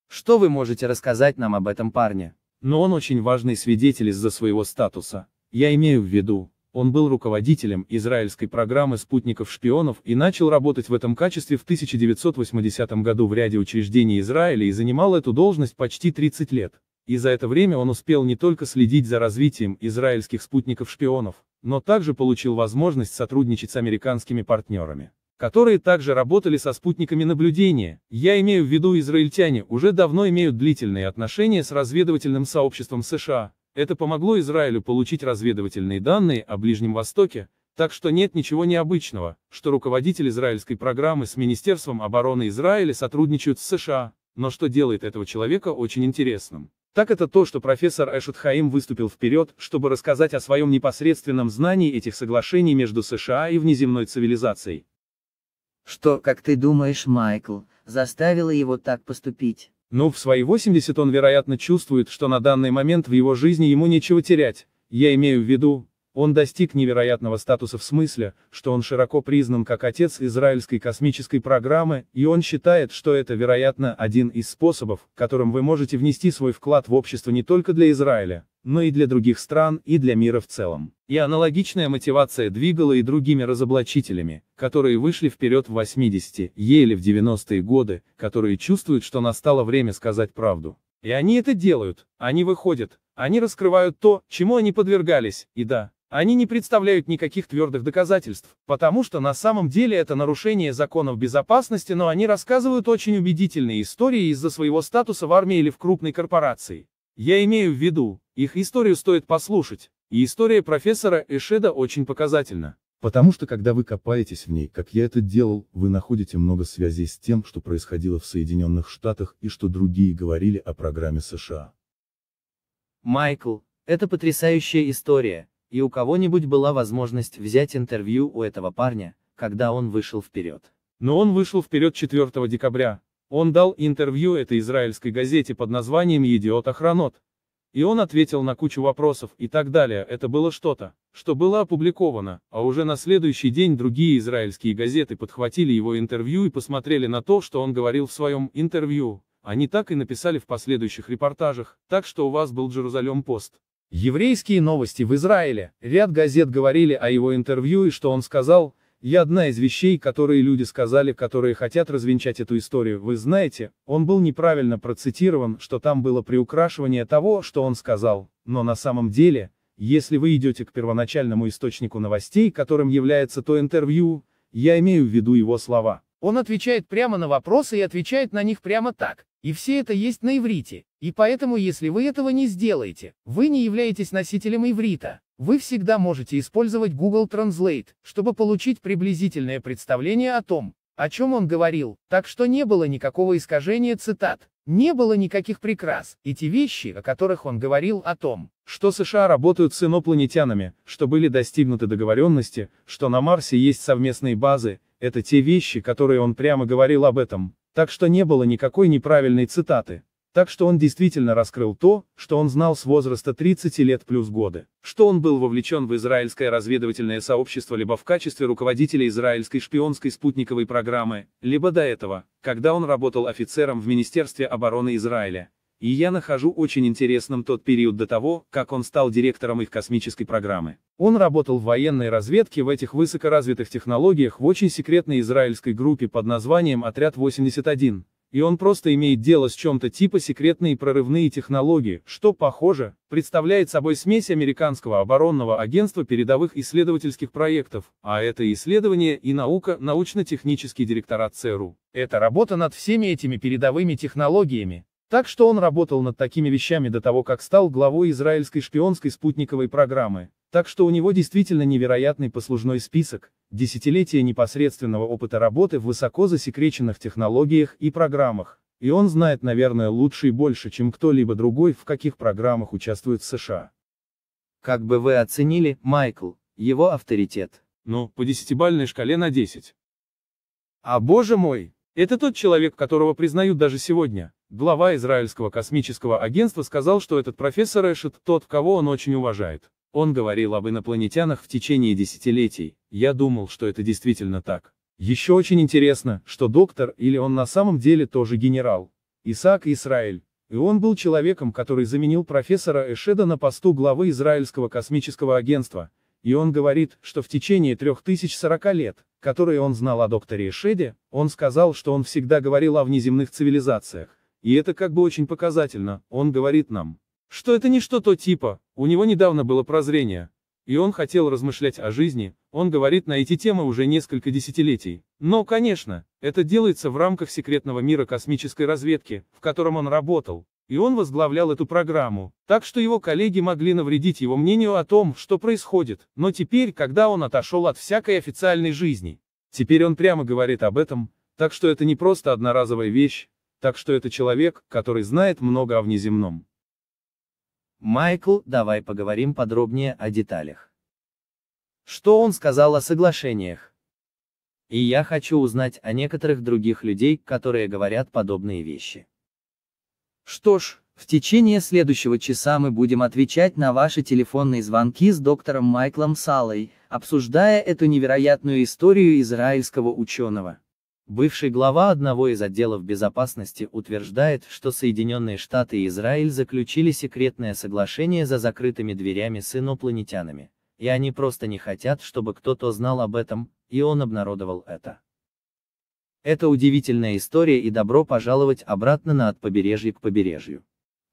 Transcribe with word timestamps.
Что 0.09 0.39
вы 0.39 0.49
можете 0.49 0.87
рассказать 0.87 1.39
нам 1.39 1.55
об 1.55 1.69
этом 1.69 1.91
парне? 1.91 2.35
Но 2.61 2.81
он 2.81 2.93
очень 2.93 3.23
важный 3.23 3.57
свидетель 3.57 4.09
из-за 4.11 4.31
своего 4.31 4.65
статуса. 4.65 5.27
Я 5.53 5.75
имею 5.75 6.01
в 6.01 6.07
виду, 6.07 6.51
он 6.73 6.93
был 6.93 7.11
руководителем 7.11 7.85
израильской 7.91 8.49
программы 8.49 8.97
спутников-шпионов 8.97 9.99
и 10.03 10.15
начал 10.15 10.49
работать 10.49 10.89
в 10.89 10.95
этом 10.95 11.15
качестве 11.15 11.59
в 11.59 11.63
1980 11.65 12.91
году 13.03 13.27
в 13.27 13.35
ряде 13.35 13.59
учреждений 13.59 14.21
Израиля 14.21 14.65
и 14.65 14.73
занимал 14.73 15.15
эту 15.15 15.35
должность 15.35 15.77
почти 15.77 16.11
30 16.11 16.53
лет. 16.53 16.81
И 17.07 17.19
за 17.19 17.29
это 17.29 17.49
время 17.49 17.77
он 17.77 17.91
успел 17.91 18.25
не 18.25 18.35
только 18.35 18.65
следить 18.65 19.07
за 19.07 19.19
развитием 19.19 19.77
израильских 19.79 20.41
спутников-шпионов, 20.41 21.35
но 21.63 21.83
также 21.83 22.15
получил 22.15 22.55
возможность 22.55 23.15
сотрудничать 23.15 23.73
с 23.73 23.77
американскими 23.77 24.41
партнерами, 24.41 25.11
которые 25.37 25.79
также 25.79 26.15
работали 26.15 26.57
со 26.57 26.73
спутниками 26.73 27.25
наблюдения. 27.25 28.01
Я 28.09 28.41
имею 28.41 28.65
в 28.65 28.69
виду 28.69 28.99
израильтяне 28.99 29.65
уже 29.69 29.93
давно 29.93 30.27
имеют 30.31 30.57
длительные 30.57 31.09
отношения 31.09 31.63
с 31.63 31.73
разведывательным 31.73 32.47
сообществом 32.47 33.03
США, 33.03 33.53
это 33.75 33.97
помогло 33.97 34.39
Израилю 34.39 34.83
получить 34.83 35.23
разведывательные 35.23 36.01
данные 36.01 36.43
о 36.43 36.57
Ближнем 36.57 36.93
Востоке, 36.93 37.49
так 37.75 37.93
что 37.93 38.11
нет 38.11 38.35
ничего 38.35 38.65
необычного, 38.65 39.37
что 39.49 39.71
руководитель 39.71 40.29
израильской 40.29 40.77
программы 40.77 41.27
с 41.27 41.37
Министерством 41.37 42.03
обороны 42.03 42.49
Израиля 42.49 42.93
сотрудничают 42.93 43.59
с 43.59 43.67
США, 43.67 44.13
но 44.37 44.51
что 44.51 44.69
делает 44.69 45.05
этого 45.05 45.25
человека 45.25 45.69
очень 45.69 46.05
интересным. 46.05 46.71
Так 46.93 47.11
это 47.11 47.27
то, 47.27 47.47
что 47.47 47.61
профессор 47.61 48.15
Эшут 48.17 48.37
Хаим 48.37 48.69
выступил 48.69 49.09
вперед, 49.09 49.55
чтобы 49.57 49.89
рассказать 49.89 50.35
о 50.35 50.41
своем 50.41 50.71
непосредственном 50.71 51.49
знании 51.49 51.91
этих 51.91 52.15
соглашений 52.15 52.75
между 52.75 53.03
США 53.03 53.49
и 53.49 53.57
внеземной 53.57 54.05
цивилизацией. 54.05 54.85
Что, 55.85 56.19
как 56.19 56.43
ты 56.43 56.55
думаешь, 56.55 57.07
Майкл, 57.07 57.61
заставило 57.87 58.51
его 58.51 58.77
так 58.77 59.03
поступить? 59.05 59.73
Ну, 59.93 60.11
в 60.11 60.19
свои 60.19 60.43
80 60.43 60.99
он, 60.99 61.11
вероятно, 61.11 61.59
чувствует, 61.59 62.09
что 62.09 62.27
на 62.27 62.41
данный 62.41 62.71
момент 62.71 63.09
в 63.09 63.13
его 63.13 63.35
жизни 63.35 63.67
ему 63.67 63.87
нечего 63.87 64.23
терять. 64.23 64.67
Я 64.89 65.15
имею 65.15 65.43
в 65.43 65.45
виду, 65.45 65.87
он 66.15 66.35
достиг 66.35 66.75
невероятного 66.75 67.37
статуса 67.37 67.79
в 67.79 67.83
смысле, 67.83 68.35
что 68.51 68.73
он 68.73 68.83
широко 68.83 69.23
признан 69.23 69.65
как 69.65 69.85
отец 69.85 70.21
израильской 70.21 70.79
космической 70.79 71.41
программы, 71.41 72.05
и 72.13 72.27
он 72.27 72.43
считает, 72.43 72.93
что 72.93 73.15
это, 73.15 73.35
вероятно, 73.35 73.95
один 73.95 74.29
из 74.29 74.51
способов, 74.51 75.09
которым 75.15 75.53
вы 75.53 75.63
можете 75.63 75.97
внести 75.97 76.31
свой 76.31 76.53
вклад 76.53 76.89
в 76.89 76.95
общество 76.95 77.31
не 77.31 77.43
только 77.43 77.73
для 77.73 77.91
Израиля, 77.91 78.47
но 78.65 78.83
и 78.83 78.91
для 78.91 79.07
других 79.07 79.39
стран, 79.39 79.81
и 79.85 79.99
для 79.99 80.15
мира 80.15 80.41
в 80.41 80.47
целом. 80.47 80.93
И 81.09 81.17
аналогичная 81.17 81.89
мотивация 81.89 82.51
двигала 82.51 82.93
и 82.93 83.03
другими 83.03 83.43
разоблачителями, 83.43 84.43
которые 84.55 84.99
вышли 84.99 85.29
вперед 85.29 85.69
в 85.69 85.79
80-е, 85.79 86.53
еле 86.55 86.97
в 86.97 87.01
90-е 87.01 87.63
годы, 87.63 88.03
которые 88.17 88.57
чувствуют, 88.57 89.05
что 89.05 89.21
настало 89.21 89.65
время 89.65 89.93
сказать 89.93 90.33
правду. 90.35 90.77
И 91.03 91.11
они 91.11 91.35
это 91.35 91.55
делают, 91.55 92.07
они 92.19 92.45
выходят, 92.45 93.01
они 93.17 93.41
раскрывают 93.41 93.99
то, 93.99 94.23
чему 94.29 94.57
они 94.57 94.73
подвергались, 94.73 95.49
и 95.55 95.65
да, 95.65 95.91
они 96.13 96.35
не 96.35 96.47
представляют 96.47 97.09
никаких 97.09 97.47
твердых 97.47 97.83
доказательств, 97.83 98.55
потому 98.67 99.03
что 99.03 99.19
на 99.19 99.33
самом 99.33 99.71
деле 99.71 99.97
это 99.97 100.15
нарушение 100.15 100.75
законов 100.75 101.17
безопасности, 101.17 101.95
но 101.95 102.09
они 102.09 102.27
рассказывают 102.27 102.87
очень 102.87 103.17
убедительные 103.17 103.81
истории 103.81 104.31
из-за 104.31 104.51
своего 104.51 104.83
статуса 104.83 105.27
в 105.27 105.33
армии 105.33 105.57
или 105.57 105.71
в 105.71 105.79
крупной 105.79 106.13
корпорации. 106.13 106.87
Я 107.17 107.43
имею 107.45 107.73
в 107.73 107.77
виду, 107.77 108.21
их 108.35 108.59
историю 108.59 108.95
стоит 108.95 109.27
послушать, 109.27 109.91
и 110.11 110.23
история 110.23 110.63
профессора 110.63 111.25
Эшеда 111.29 111.73
очень 111.73 112.05
показательна. 112.05 112.77
Потому 113.01 113.33
что 113.33 113.47
когда 113.47 113.73
вы 113.73 113.83
копаетесь 113.83 114.47
в 114.47 114.53
ней, 114.53 114.69
как 114.69 114.93
я 114.93 115.07
это 115.07 115.23
делал, 115.23 115.67
вы 115.73 115.89
находите 115.89 116.37
много 116.37 116.65
связей 116.65 117.07
с 117.07 117.19
тем, 117.19 117.43
что 117.43 117.63
происходило 117.63 118.21
в 118.21 118.27
Соединенных 118.27 118.91
Штатах 118.91 119.35
и 119.41 119.49
что 119.49 119.69
другие 119.69 120.15
говорили 120.15 120.59
о 120.59 120.75
программе 120.75 121.21
США. 121.21 121.73
Майкл, 123.03 123.61
это 123.87 124.07
потрясающая 124.07 124.89
история, 124.91 125.49
и 125.73 125.81
у 125.81 125.89
кого-нибудь 125.89 126.45
была 126.45 126.75
возможность 126.75 127.39
взять 127.39 127.75
интервью 127.75 128.31
у 128.33 128.43
этого 128.43 128.71
парня, 128.71 129.17
когда 129.35 129.73
он 129.73 129.91
вышел 129.91 130.21
вперед. 130.21 130.71
Но 131.01 131.19
он 131.19 131.33
вышел 131.33 131.63
вперед 131.63 131.95
4 131.95 132.47
декабря, 132.47 133.01
он 133.31 133.55
дал 133.55 133.75
интервью 133.79 134.35
этой 134.35 134.59
израильской 134.59 135.11
газете 135.11 135.55
под 135.55 135.71
названием 135.71 136.25
«Едиот 136.25 136.69
Охранот». 136.69 137.15
И 137.73 137.85
он 137.85 138.01
ответил 138.01 138.43
на 138.43 138.55
кучу 138.55 138.83
вопросов 138.83 139.31
и 139.39 139.49
так 139.49 139.71
далее, 139.71 140.07
это 140.07 140.29
было 140.29 140.53
что-то, 140.53 140.93
что 141.11 141.35
было 141.35 141.61
опубликовано, 141.61 142.43
а 142.51 142.63
уже 142.63 142.85
на 142.85 142.97
следующий 142.97 143.49
день 143.49 143.79
другие 143.79 144.19
израильские 144.19 144.75
газеты 144.75 145.17
подхватили 145.17 145.73
его 145.73 145.99
интервью 145.99 146.45
и 146.45 146.51
посмотрели 146.51 147.07
на 147.07 147.23
то, 147.23 147.41
что 147.41 147.63
он 147.63 147.73
говорил 147.73 148.07
в 148.07 148.13
своем 148.13 148.51
интервью. 148.53 149.23
Они 149.41 149.69
так 149.69 149.91
и 149.91 149.95
написали 149.95 150.39
в 150.39 150.45
последующих 150.45 151.09
репортажах, 151.09 151.79
так 151.89 152.05
что 152.05 152.29
у 152.29 152.31
вас 152.31 152.53
был 152.53 152.69
Джерузалем 152.69 153.23
Пост. 153.23 153.55
Еврейские 153.95 154.63
новости 154.63 155.03
в 155.03 155.15
Израиле. 155.15 155.73
Ряд 155.83 156.11
газет 156.13 156.49
говорили 156.49 156.95
о 156.95 157.11
его 157.11 157.37
интервью 157.37 157.85
и 157.85 157.91
что 157.91 158.11
он 158.11 158.23
сказал, 158.23 158.75
и 159.03 159.15
одна 159.15 159.49
из 159.49 159.59
вещей, 159.59 159.99
которые 159.99 160.41
люди 160.41 160.63
сказали, 160.63 161.13
которые 161.13 161.55
хотят 161.55 161.91
развенчать 161.91 162.41
эту 162.41 162.57
историю, 162.57 163.03
вы 163.03 163.17
знаете, 163.17 163.71
он 163.85 164.07
был 164.07 164.21
неправильно 164.21 164.79
процитирован, 164.79 165.59
что 165.61 165.79
там 165.79 166.03
было 166.03 166.23
приукрашивание 166.23 167.05
того, 167.05 167.43
что 167.43 167.63
он 167.65 167.75
сказал, 167.75 168.31
но 168.47 168.63
на 168.63 168.77
самом 168.77 169.11
деле, 169.11 169.51
если 169.77 170.17
вы 170.17 170.37
идете 170.37 170.65
к 170.65 170.73
первоначальному 170.73 171.47
источнику 171.47 171.99
новостей, 171.99 172.51
которым 172.51 172.89
является 172.89 173.43
то 173.43 173.61
интервью, 173.61 174.25
я 174.53 174.79
имею 174.79 175.05
в 175.05 175.09
виду 175.09 175.35
его 175.35 175.59
слова. 175.59 176.01
Он 176.21 176.39
отвечает 176.39 176.89
прямо 176.89 177.19
на 177.19 177.29
вопросы 177.29 177.77
и 177.77 177.83
отвечает 177.83 178.33
на 178.33 178.43
них 178.43 178.63
прямо 178.63 178.95
так. 178.95 179.27
И 179.43 179.53
все 179.53 179.81
это 179.81 179.93
есть 179.93 180.23
на 180.23 180.39
иврите. 180.39 180.87
И 181.03 181.11
поэтому 181.11 181.57
если 181.57 181.89
вы 181.89 182.05
этого 182.05 182.29
не 182.29 182.47
сделаете, 182.47 183.13
вы 183.25 183.49
не 183.49 183.65
являетесь 183.65 184.13
носителем 184.13 184.65
иврита. 184.65 185.19
Вы 185.37 185.59
всегда 185.59 185.99
можете 185.99 186.39
использовать 186.39 186.95
Google 186.95 187.27
Translate, 187.27 187.89
чтобы 188.03 188.35
получить 188.35 188.81
приблизительное 188.81 189.61
представление 189.61 190.37
о 190.37 190.43
том, 190.43 190.75
о 190.95 191.11
чем 191.11 191.33
он 191.33 191.49
говорил, 191.49 191.97
так 192.09 192.29
что 192.29 192.47
не 192.47 192.65
было 192.65 192.85
никакого 192.85 193.37
искажения 193.37 193.97
цитат. 193.97 194.49
Не 194.65 194.95
было 194.95 195.15
никаких 195.15 195.59
прикрас, 195.59 196.17
и 196.23 196.37
те 196.37 196.47
вещи, 196.47 196.95
о 196.97 197.03
которых 197.03 197.47
он 197.47 197.59
говорил 197.59 198.01
о 198.05 198.15
том, 198.15 198.51
что 198.63 198.93
США 198.93 199.27
работают 199.27 199.75
с 199.75 199.83
инопланетянами, 199.83 200.73
что 200.85 201.09
были 201.09 201.27
достигнуты 201.27 201.89
договоренности, 201.89 202.69
что 202.85 203.09
на 203.09 203.21
Марсе 203.21 203.59
есть 203.59 203.83
совместные 203.83 204.37
базы, 204.37 204.79
это 205.01 205.21
те 205.21 205.41
вещи, 205.41 205.81
которые 205.81 206.21
он 206.21 206.37
прямо 206.37 206.65
говорил 206.65 207.07
об 207.07 207.19
этом. 207.19 207.57
Так 207.75 207.91
что 207.91 208.07
не 208.07 208.25
было 208.25 208.45
никакой 208.45 208.87
неправильной 208.87 209.47
цитаты. 209.47 210.05
Так 210.33 210.49
что 210.49 210.67
он 210.67 210.79
действительно 210.79 211.35
раскрыл 211.35 211.75
то, 211.75 212.07
что 212.15 212.39
он 212.39 212.49
знал 212.49 212.75
с 212.75 212.87
возраста 212.87 213.35
30 213.35 213.79
лет 213.81 214.07
плюс 214.07 214.31
годы. 214.31 214.67
Что 214.81 215.07
он 215.07 215.21
был 215.21 215.39
вовлечен 215.39 215.87
в 215.87 215.95
израильское 215.97 216.49
разведывательное 216.49 217.21
сообщество 217.21 217.77
либо 217.77 217.99
в 217.99 218.05
качестве 218.05 218.47
руководителя 218.47 219.07
израильской 219.09 219.61
шпионской 219.61 220.11
спутниковой 220.11 220.65
программы, 220.65 221.27
либо 221.43 221.71
до 221.71 221.83
этого, 221.83 222.25
когда 222.41 222.73
он 222.73 222.85
работал 222.85 223.27
офицером 223.27 223.81
в 223.81 223.87
Министерстве 223.87 224.47
обороны 224.47 224.97
Израиля. 224.97 225.51
И 225.83 225.91
я 225.91 226.13
нахожу 226.13 226.53
очень 226.53 226.87
интересным 226.87 227.43
тот 227.43 227.65
период 227.65 227.97
до 227.97 228.07
того, 228.07 228.47
как 228.51 228.71
он 228.71 228.85
стал 228.85 229.11
директором 229.11 229.61
их 229.61 229.69
космической 229.69 230.25
программы. 230.25 230.79
Он 230.97 231.17
работал 231.17 231.59
в 231.59 231.65
военной 231.65 232.09
разведке 232.09 232.63
в 232.63 232.69
этих 232.69 232.95
высокоразвитых 232.95 233.69
технологиях 233.69 234.39
в 234.39 234.45
очень 234.47 234.71
секретной 234.71 235.19
израильской 235.19 235.75
группе 235.75 236.07
под 236.07 236.25
названием 236.25 236.85
«Отряд 236.85 237.17
81», 237.17 238.05
и 238.33 238.41
он 238.41 238.59
просто 238.59 238.93
имеет 238.95 239.21
дело 239.21 239.49
с 239.49 239.55
чем-то 239.55 239.91
типа 239.91 240.19
секретные 240.19 240.77
прорывные 240.77 241.31
технологии, 241.31 242.03
что, 242.05 242.33
похоже, 242.33 242.97
представляет 243.09 243.71
собой 243.71 243.95
смесь 243.95 244.31
американского 244.31 245.01
оборонного 245.01 245.61
агентства 245.61 246.05
передовых 246.05 246.57
исследовательских 246.57 247.31
проектов, 247.31 247.93
а 248.03 248.23
это 248.23 248.51
исследование 248.53 249.17
и 249.17 249.35
наука, 249.35 249.77
научно-технический 249.79 250.87
директорат 250.87 251.35
ЦРУ. 251.35 251.77
Это 251.93 252.19
работа 252.19 252.57
над 252.57 252.75
всеми 252.75 253.07
этими 253.07 253.37
передовыми 253.37 253.95
технологиями. 253.95 254.87
Так 255.11 255.29
что 255.29 255.47
он 255.51 255.59
работал 255.59 256.01
над 256.01 256.17
такими 256.17 256.49
вещами 256.49 256.89
до 256.89 257.03
того, 257.03 257.23
как 257.23 257.43
стал 257.43 257.69
главой 257.69 258.11
израильской 258.13 258.63
шпионской 258.63 259.11
спутниковой 259.11 259.69
программы. 259.69 260.31
Так 260.51 260.69
что 260.69 260.87
у 260.87 260.91
него 260.91 261.13
действительно 261.13 261.63
невероятный 261.63 262.31
послужной 262.31 262.81
список, 262.81 263.31
десятилетия 263.53 264.23
непосредственного 264.23 265.05
опыта 265.05 265.39
работы 265.39 265.79
в 265.79 265.85
высоко 265.85 266.27
засекреченных 266.27 266.99
технологиях 266.99 267.77
и 267.77 267.91
программах. 267.91 268.59
И 268.81 268.91
он 268.91 269.09
знает, 269.09 269.43
наверное, 269.45 269.91
лучше 269.91 270.29
и 270.29 270.31
больше, 270.33 270.71
чем 270.71 270.91
кто-либо 270.91 271.37
другой, 271.37 271.73
в 271.73 271.85
каких 271.85 272.17
программах 272.17 272.73
участвует 272.73 273.23
США. 273.23 273.71
Как 274.61 274.85
бы 274.85 274.99
вы 274.99 275.17
оценили, 275.17 275.79
Майкл, 275.83 276.33
его 276.57 276.91
авторитет? 276.91 277.63
Ну, 277.85 278.09
по 278.09 278.25
десятибальной 278.25 278.87
шкале 278.87 279.17
на 279.17 279.31
10. 279.31 279.77
А 280.83 280.99
боже 280.99 281.37
мой, 281.37 281.75
это 281.95 282.19
тот 282.19 282.35
человек, 282.35 282.75
которого 282.75 283.13
признают 283.13 283.59
даже 283.59 283.79
сегодня. 283.79 284.33
Глава 284.51 284.97
израильского 284.97 285.51
космического 285.51 286.21
агентства 286.21 286.63
сказал, 286.63 287.01
что 287.01 287.19
этот 287.19 287.37
профессор 287.37 287.93
Эшет 287.93 288.21
тот, 288.25 288.47
кого 288.47 288.77
он 288.77 288.89
очень 288.89 289.15
уважает. 289.15 289.71
Он 289.93 290.15
говорил 290.15 290.55
об 290.55 290.67
инопланетянах 290.67 291.43
в 291.43 291.49
течение 291.49 291.95
десятилетий, 291.95 292.77
я 292.91 293.13
думал, 293.13 293.47
что 293.47 293.67
это 293.67 293.83
действительно 293.83 294.41
так. 294.41 294.73
Еще 294.97 295.35
очень 295.35 295.61
интересно, 295.61 296.23
что 296.25 296.49
доктор, 296.49 296.95
или 296.97 297.19
он 297.19 297.35
на 297.35 297.45
самом 297.45 297.79
деле 297.79 298.07
тоже 298.07 298.37
генерал, 298.37 298.91
Исаак 299.25 299.67
Исраиль, 299.67 300.23
и 300.49 300.57
он 300.57 300.81
был 300.81 300.97
человеком, 300.97 301.53
который 301.53 301.85
заменил 301.85 302.25
профессора 302.25 302.91
Эшеда 302.93 303.27
на 303.27 303.37
посту 303.37 303.75
главы 303.75 304.09
Израильского 304.09 304.69
космического 304.69 305.37
агентства, 305.37 305.91
и 306.23 306.33
он 306.33 306.53
говорит, 306.53 306.97
что 307.03 307.21
в 307.21 307.29
течение 307.29 307.77
3040 307.77 308.75
лет, 308.75 309.05
которые 309.21 309.61
он 309.61 309.75
знал 309.75 310.01
о 310.01 310.09
докторе 310.09 310.49
Эшеде, 310.49 310.97
он 311.11 311.29
сказал, 311.29 311.75
что 311.75 311.93
он 311.93 312.03
всегда 312.03 312.41
говорил 312.41 312.79
о 312.79 312.85
внеземных 312.85 313.31
цивилизациях, 313.31 314.09
и 314.41 314.55
это 314.55 314.73
как 314.73 314.95
бы 314.95 315.03
очень 315.03 315.27
показательно, 315.27 316.03
он 316.09 316.33
говорит 316.33 316.71
нам, 316.71 316.99
что 317.33 317.55
это 317.55 317.71
не 317.71 317.81
что-то 317.81 318.15
типа, 318.15 318.61
у 318.77 318.85
него 318.85 319.07
недавно 319.07 319.43
было 319.43 319.63
прозрение. 319.63 320.29
И 320.67 320.77
он 320.77 320.93
хотел 320.93 321.31
размышлять 321.31 321.79
о 321.79 321.91
жизни, 321.91 322.37
он 322.51 322.69
говорит 322.69 323.07
на 323.07 323.15
эти 323.15 323.39
темы 323.39 323.65
уже 323.65 323.87
несколько 323.87 324.31
десятилетий. 324.31 325.03
Но, 325.19 325.43
конечно, 325.43 326.05
это 326.21 326.45
делается 326.45 326.91
в 326.91 326.99
рамках 326.99 327.31
секретного 327.31 327.81
мира 327.81 328.05
космической 328.05 328.67
разведки, 328.67 329.25
в 329.33 329.41
котором 329.41 329.77
он 329.77 329.89
работал. 329.89 330.45
И 330.69 330.77
он 330.77 330.95
возглавлял 330.95 331.51
эту 331.51 331.65
программу, 331.65 332.35
так 332.47 332.67
что 332.67 332.81
его 332.81 333.01
коллеги 333.01 333.41
могли 333.41 333.73
навредить 333.73 334.21
его 334.21 334.37
мнению 334.37 334.75
о 334.75 334.85
том, 334.85 335.15
что 335.17 335.39
происходит, 335.39 336.07
но 336.15 336.33
теперь, 336.33 336.75
когда 336.75 337.09
он 337.09 337.23
отошел 337.23 337.67
от 337.67 337.79
всякой 337.79 338.19
официальной 338.19 338.73
жизни, 338.73 339.19
теперь 339.51 339.87
он 339.87 339.97
прямо 339.97 340.25
говорит 340.25 340.63
об 340.63 340.77
этом, 340.77 341.11
так 341.39 341.55
что 341.55 341.69
это 341.69 341.87
не 341.87 341.97
просто 341.97 342.31
одноразовая 342.31 342.89
вещь, 342.89 343.31
так 343.59 343.79
что 343.79 343.95
это 343.95 344.11
человек, 344.11 344.65
который 344.69 345.03
знает 345.03 345.41
много 345.41 345.79
о 345.79 345.83
внеземном. 345.83 346.45
Майкл, 347.85 348.43
давай 348.47 348.81
поговорим 348.81 349.35
подробнее 349.35 349.95
о 349.95 350.09
деталях. 350.09 350.71
Что 351.85 352.21
он 352.21 352.33
сказал 352.33 352.77
о 352.77 352.81
соглашениях? 352.81 353.75
И 354.69 354.79
я 354.79 355.03
хочу 355.03 355.37
узнать 355.39 355.81
о 355.83 355.93
некоторых 355.93 356.45
других 356.45 356.85
людей, 356.85 357.17
которые 357.17 357.67
говорят 357.67 358.13
подобные 358.13 358.63
вещи. 358.63 359.09
Что 360.23 360.61
ж, 360.61 360.81
в 360.95 361.07
течение 361.07 361.59
следующего 361.61 362.21
часа 362.21 362.61
мы 362.61 362.71
будем 362.71 363.03
отвечать 363.03 363.57
на 363.57 363.73
ваши 363.73 364.03
телефонные 364.03 364.63
звонки 364.63 365.11
с 365.11 365.19
доктором 365.19 365.65
Майклом 365.65 366.15
Салой, 366.15 366.71
обсуждая 366.89 367.61
эту 367.61 367.87
невероятную 367.87 368.63
историю 368.63 369.21
израильского 369.21 369.93
ученого. 369.93 370.61
Бывший 371.09 371.51
глава 371.51 371.91
одного 371.91 372.29
из 372.29 372.41
отделов 372.41 372.85
безопасности 372.85 373.69
утверждает, 373.73 374.45
что 374.49 374.71
Соединенные 374.71 375.37
Штаты 375.37 375.81
и 375.81 375.89
Израиль 375.89 376.31
заключили 376.31 376.93
секретное 376.93 377.55
соглашение 377.55 378.25
за 378.25 378.39
закрытыми 378.39 378.95
дверями 378.95 379.41
с 379.41 379.57
инопланетянами, 379.57 380.51
и 380.79 380.87
они 380.87 381.11
просто 381.11 381.49
не 381.49 381.59
хотят, 381.59 382.03
чтобы 382.03 382.35
кто-то 382.35 382.71
знал 382.71 383.01
об 383.01 383.17
этом, 383.17 383.51
и 383.69 383.81
он 383.81 384.01
обнародовал 384.01 384.63
это. 384.67 385.01
Это 386.23 386.49
удивительная 386.49 387.17
история 387.17 387.59
и 387.59 387.71
добро 387.71 388.05
пожаловать 388.05 388.63
обратно 388.65 389.13
на 389.13 389.29
от 389.29 389.41
побережья 389.41 389.93
к 389.93 390.01
побережью. 390.01 390.65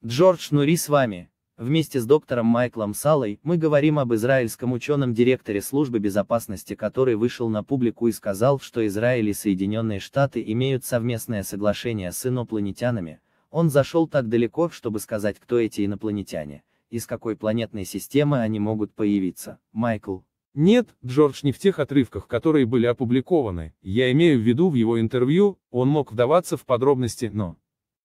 Джордж 0.06 0.50
Нури 0.52 0.78
с 0.78 0.88
вами. 0.88 1.32
Вместе 1.60 2.00
с 2.00 2.06
доктором 2.06 2.46
Майклом 2.46 2.94
Салой 2.94 3.42
мы 3.44 3.58
говорим 3.58 4.00
об 4.00 4.14
израильском 4.14 4.72
ученом-директоре 4.72 5.62
службы 5.62 6.00
безопасности, 6.00 6.74
который 6.74 7.18
вышел 7.18 7.50
на 7.50 7.66
публику 7.66 8.08
и 8.08 8.14
сказал, 8.14 8.62
что 8.62 8.88
Израиль 8.88 9.28
и 9.28 9.34
Соединенные 9.34 10.00
Штаты 10.00 10.42
имеют 10.54 10.86
совместное 10.86 11.44
соглашение 11.44 12.14
с 12.14 12.26
инопланетянами. 12.26 13.20
Он 13.52 13.70
зашел 13.70 14.08
так 14.08 14.30
далеко, 14.30 14.70
чтобы 14.70 15.02
сказать, 15.02 15.38
кто 15.38 15.60
эти 15.60 15.86
инопланетяне, 15.86 16.64
из 16.90 17.06
какой 17.06 17.36
планетной 17.36 17.84
системы 17.84 18.40
они 18.40 18.62
могут 18.62 18.94
появиться. 18.94 19.60
Майкл. 19.74 20.20
Нет, 20.54 20.88
Джордж 21.06 21.42
не 21.44 21.52
в 21.52 21.60
тех 21.60 21.80
отрывках, 21.80 22.28
которые 22.28 22.68
были 22.68 22.86
опубликованы, 22.86 23.74
я 23.82 24.10
имею 24.14 24.40
в 24.40 24.44
виду 24.44 24.70
в 24.70 24.76
его 24.76 24.98
интервью, 24.98 25.60
он 25.72 25.90
мог 25.90 26.14
вдаваться 26.14 26.56
в 26.56 26.64
подробности, 26.64 27.30
но... 27.34 27.58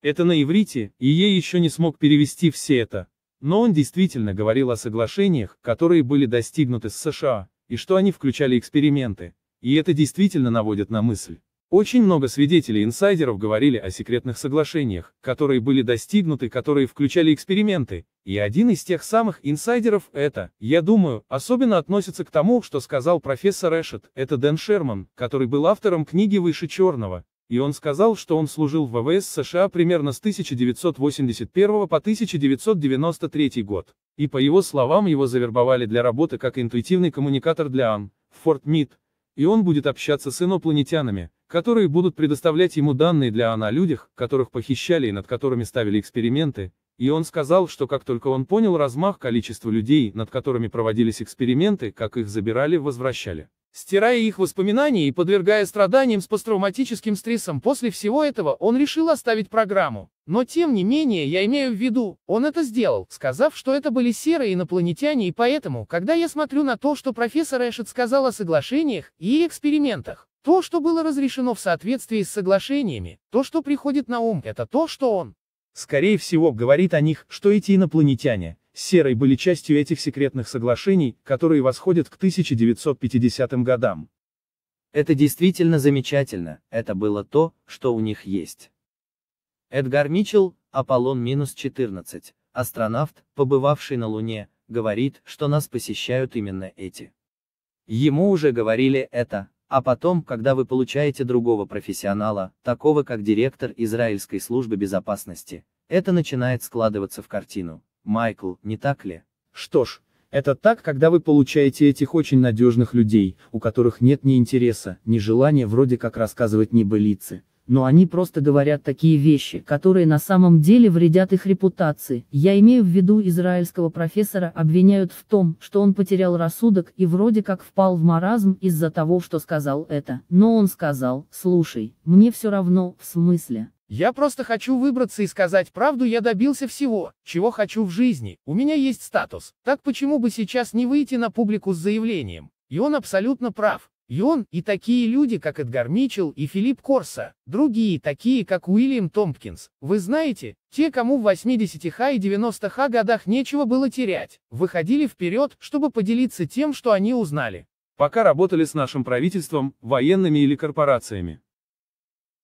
Это 0.02 0.24
на 0.24 0.42
иврите, 0.42 0.92
и 0.98 1.08
я 1.08 1.32
еще 1.32 1.60
не 1.60 1.68
смог 1.70 1.98
перевести 1.98 2.50
все 2.50 2.78
это, 2.78 3.06
но 3.44 3.60
он 3.60 3.74
действительно 3.74 4.32
говорил 4.32 4.70
о 4.70 4.76
соглашениях, 4.76 5.58
которые 5.60 6.02
были 6.02 6.24
достигнуты 6.24 6.88
с 6.88 6.96
США, 6.96 7.50
и 7.68 7.76
что 7.76 7.96
они 7.96 8.10
включали 8.10 8.58
эксперименты. 8.58 9.34
И 9.60 9.74
это 9.74 9.92
действительно 9.92 10.50
наводит 10.50 10.88
на 10.88 11.02
мысль. 11.02 11.40
Очень 11.68 12.04
много 12.04 12.28
свидетелей-инсайдеров 12.28 13.36
говорили 13.36 13.76
о 13.76 13.90
секретных 13.90 14.38
соглашениях, 14.38 15.14
которые 15.20 15.60
были 15.60 15.82
достигнуты, 15.82 16.48
которые 16.48 16.86
включали 16.86 17.34
эксперименты, 17.34 18.06
и 18.24 18.38
один 18.38 18.70
из 18.70 18.82
тех 18.82 19.02
самых 19.02 19.40
инсайдеров 19.42 20.04
это, 20.14 20.50
я 20.58 20.80
думаю, 20.80 21.22
особенно 21.28 21.76
относится 21.76 22.24
к 22.24 22.30
тому, 22.30 22.62
что 22.62 22.80
сказал 22.80 23.20
профессор 23.20 23.78
Эшет, 23.78 24.10
это 24.14 24.38
Дэн 24.38 24.56
Шерман, 24.56 25.08
который 25.14 25.48
был 25.48 25.66
автором 25.66 26.06
книги 26.06 26.38
«Выше 26.38 26.66
черного», 26.66 27.26
и 27.54 27.58
он 27.60 27.72
сказал, 27.72 28.16
что 28.16 28.36
он 28.36 28.48
служил 28.48 28.84
в 28.84 29.00
ВВС 29.00 29.28
США 29.28 29.68
примерно 29.68 30.10
с 30.10 30.18
1981 30.18 31.86
по 31.86 31.96
1993 31.98 33.62
год. 33.62 33.94
И 34.16 34.26
по 34.26 34.38
его 34.38 34.60
словам 34.60 35.06
его 35.06 35.28
завербовали 35.28 35.86
для 35.86 36.02
работы 36.02 36.36
как 36.36 36.58
интуитивный 36.58 37.12
коммуникатор 37.12 37.68
для 37.68 37.94
АН, 37.94 38.10
в 38.32 38.42
Форт 38.42 38.66
Мид. 38.66 38.98
И 39.36 39.44
он 39.44 39.62
будет 39.62 39.86
общаться 39.86 40.32
с 40.32 40.42
инопланетянами, 40.42 41.30
которые 41.46 41.86
будут 41.86 42.16
предоставлять 42.16 42.76
ему 42.76 42.92
данные 42.92 43.30
для 43.30 43.52
АН 43.52 43.62
о 43.62 43.70
людях, 43.70 44.10
которых 44.16 44.50
похищали 44.50 45.06
и 45.06 45.12
над 45.12 45.28
которыми 45.28 45.62
ставили 45.62 46.00
эксперименты. 46.00 46.72
И 46.98 47.08
он 47.10 47.22
сказал, 47.22 47.68
что 47.68 47.86
как 47.86 48.02
только 48.02 48.26
он 48.26 48.46
понял 48.46 48.76
размах 48.76 49.20
количества 49.20 49.70
людей, 49.70 50.10
над 50.12 50.28
которыми 50.28 50.66
проводились 50.66 51.22
эксперименты, 51.22 51.92
как 51.92 52.16
их 52.16 52.28
забирали, 52.28 52.78
возвращали 52.78 53.48
стирая 53.74 54.18
их 54.18 54.38
воспоминания 54.38 55.08
и 55.08 55.12
подвергая 55.12 55.66
страданиям 55.66 56.20
с 56.20 56.28
посттравматическим 56.28 57.16
стрессом. 57.16 57.60
После 57.60 57.90
всего 57.90 58.24
этого 58.24 58.54
он 58.54 58.78
решил 58.78 59.10
оставить 59.10 59.50
программу. 59.50 60.10
Но 60.26 60.44
тем 60.44 60.72
не 60.72 60.84
менее, 60.84 61.26
я 61.26 61.44
имею 61.44 61.72
в 61.72 61.74
виду, 61.74 62.16
он 62.26 62.46
это 62.46 62.62
сделал, 62.62 63.06
сказав, 63.10 63.56
что 63.56 63.74
это 63.74 63.90
были 63.90 64.12
серые 64.12 64.54
инопланетяне 64.54 65.28
и 65.28 65.32
поэтому, 65.32 65.86
когда 65.86 66.14
я 66.14 66.28
смотрю 66.28 66.62
на 66.62 66.78
то, 66.78 66.94
что 66.94 67.12
профессор 67.12 67.60
Эшет 67.68 67.88
сказал 67.88 68.26
о 68.26 68.32
соглашениях 68.32 69.12
и 69.18 69.46
экспериментах, 69.46 70.28
То, 70.42 70.60
что 70.60 70.80
было 70.80 71.02
разрешено 71.02 71.54
в 71.54 71.60
соответствии 71.60 72.22
с 72.22 72.30
соглашениями, 72.30 73.18
то, 73.30 73.42
что 73.42 73.62
приходит 73.62 74.08
на 74.08 74.20
ум, 74.20 74.42
это 74.44 74.66
то, 74.66 74.86
что 74.86 75.16
он, 75.16 75.34
скорее 75.72 76.18
всего, 76.18 76.52
говорит 76.52 76.92
о 76.92 77.00
них, 77.00 77.24
что 77.28 77.50
эти 77.50 77.74
инопланетяне, 77.74 78.58
серой 78.74 79.14
были 79.14 79.36
частью 79.36 79.80
этих 79.80 80.00
секретных 80.00 80.48
соглашений, 80.48 81.16
которые 81.22 81.62
восходят 81.62 82.10
к 82.10 82.16
1950 82.16 83.52
годам. 83.62 84.10
Это 84.92 85.14
действительно 85.14 85.78
замечательно, 85.78 86.60
это 86.70 86.94
было 86.94 87.24
то, 87.24 87.54
что 87.64 87.94
у 87.94 88.00
них 88.00 88.26
есть. 88.26 88.70
Эдгар 89.70 90.08
Митчелл, 90.08 90.54
Аполлон-14, 90.72 92.32
астронавт, 92.52 93.24
побывавший 93.34 93.96
на 93.96 94.06
Луне, 94.06 94.48
говорит, 94.68 95.20
что 95.24 95.48
нас 95.48 95.68
посещают 95.68 96.36
именно 96.36 96.70
эти. 96.76 97.12
Ему 97.86 98.30
уже 98.30 98.52
говорили 98.52 99.00
это, 99.10 99.48
а 99.68 99.82
потом, 99.82 100.22
когда 100.22 100.54
вы 100.54 100.64
получаете 100.64 101.24
другого 101.24 101.64
профессионала, 101.66 102.52
такого 102.62 103.02
как 103.02 103.22
директор 103.22 103.72
Израильской 103.76 104.40
службы 104.40 104.76
безопасности, 104.76 105.64
это 105.88 106.12
начинает 106.12 106.62
складываться 106.62 107.22
в 107.22 107.28
картину. 107.28 107.82
Майкл, 108.04 108.54
не 108.62 108.76
так 108.76 109.04
ли? 109.04 109.22
Что 109.52 109.84
ж, 109.84 110.00
это 110.30 110.54
так, 110.54 110.82
когда 110.82 111.10
вы 111.10 111.20
получаете 111.20 111.88
этих 111.88 112.14
очень 112.14 112.38
надежных 112.38 112.92
людей, 112.92 113.36
у 113.50 113.60
которых 113.60 114.00
нет 114.00 114.24
ни 114.24 114.36
интереса, 114.36 114.98
ни 115.04 115.18
желания 115.18 115.66
вроде 115.66 115.96
как 115.96 116.16
рассказывать 116.16 116.72
небылицы, 116.72 117.42
но 117.66 117.84
они 117.84 118.06
просто 118.06 118.42
говорят 118.42 118.82
такие 118.82 119.16
вещи, 119.16 119.60
которые 119.60 120.06
на 120.06 120.18
самом 120.18 120.60
деле 120.60 120.90
вредят 120.90 121.32
их 121.32 121.46
репутации. 121.46 122.26
Я 122.30 122.58
имею 122.60 122.84
в 122.84 122.88
виду 122.88 123.22
израильского 123.22 123.88
профессора 123.88 124.52
обвиняют 124.54 125.12
в 125.12 125.24
том, 125.24 125.56
что 125.60 125.80
он 125.80 125.94
потерял 125.94 126.36
рассудок 126.36 126.92
и 126.96 127.06
вроде 127.06 127.42
как 127.42 127.62
впал 127.62 127.96
в 127.96 128.02
маразм 128.02 128.58
из-за 128.60 128.90
того, 128.90 129.20
что 129.20 129.38
сказал 129.38 129.86
это. 129.88 130.20
Но 130.28 130.56
он 130.56 130.66
сказал, 130.66 131.26
слушай, 131.30 131.94
мне 132.04 132.30
все 132.30 132.50
равно, 132.50 132.96
в 132.98 133.06
смысле. 133.06 133.70
Я 133.96 134.12
просто 134.12 134.42
хочу 134.42 134.76
выбраться 134.76 135.22
и 135.22 135.28
сказать 135.28 135.70
правду, 135.70 136.04
я 136.04 136.20
добился 136.20 136.66
всего, 136.66 137.12
чего 137.22 137.52
хочу 137.52 137.84
в 137.84 137.90
жизни, 137.90 138.38
у 138.44 138.52
меня 138.52 138.74
есть 138.74 139.04
статус, 139.04 139.52
так 139.62 139.82
почему 139.82 140.18
бы 140.18 140.30
сейчас 140.30 140.72
не 140.72 140.84
выйти 140.84 141.14
на 141.14 141.30
публику 141.30 141.72
с 141.72 141.76
заявлением? 141.76 142.50
И 142.68 142.80
он 142.80 142.96
абсолютно 142.96 143.52
прав. 143.52 143.92
И 144.08 144.20
он, 144.20 144.46
и 144.50 144.62
такие 144.62 145.06
люди, 145.06 145.38
как 145.38 145.60
Эдгар 145.60 145.88
Митчелл 145.88 146.30
и 146.30 146.48
Филипп 146.48 146.82
Корса, 146.82 147.34
другие, 147.46 148.00
такие, 148.00 148.44
как 148.44 148.66
Уильям 148.66 149.10
Томпкинс, 149.10 149.70
вы 149.80 150.00
знаете, 150.00 150.56
те, 150.72 150.90
кому 150.90 151.16
в 151.16 151.28
80-х 151.28 152.10
и 152.10 152.18
90-х 152.18 152.88
годах 152.88 153.26
нечего 153.26 153.64
было 153.64 153.90
терять, 153.90 154.40
выходили 154.50 155.06
вперед, 155.06 155.54
чтобы 155.60 155.90
поделиться 155.90 156.48
тем, 156.48 156.74
что 156.74 156.90
они 156.90 157.14
узнали. 157.14 157.68
Пока 157.96 158.24
работали 158.24 158.64
с 158.64 158.74
нашим 158.74 159.04
правительством, 159.04 159.72
военными 159.80 160.40
или 160.40 160.56
корпорациями. 160.56 161.40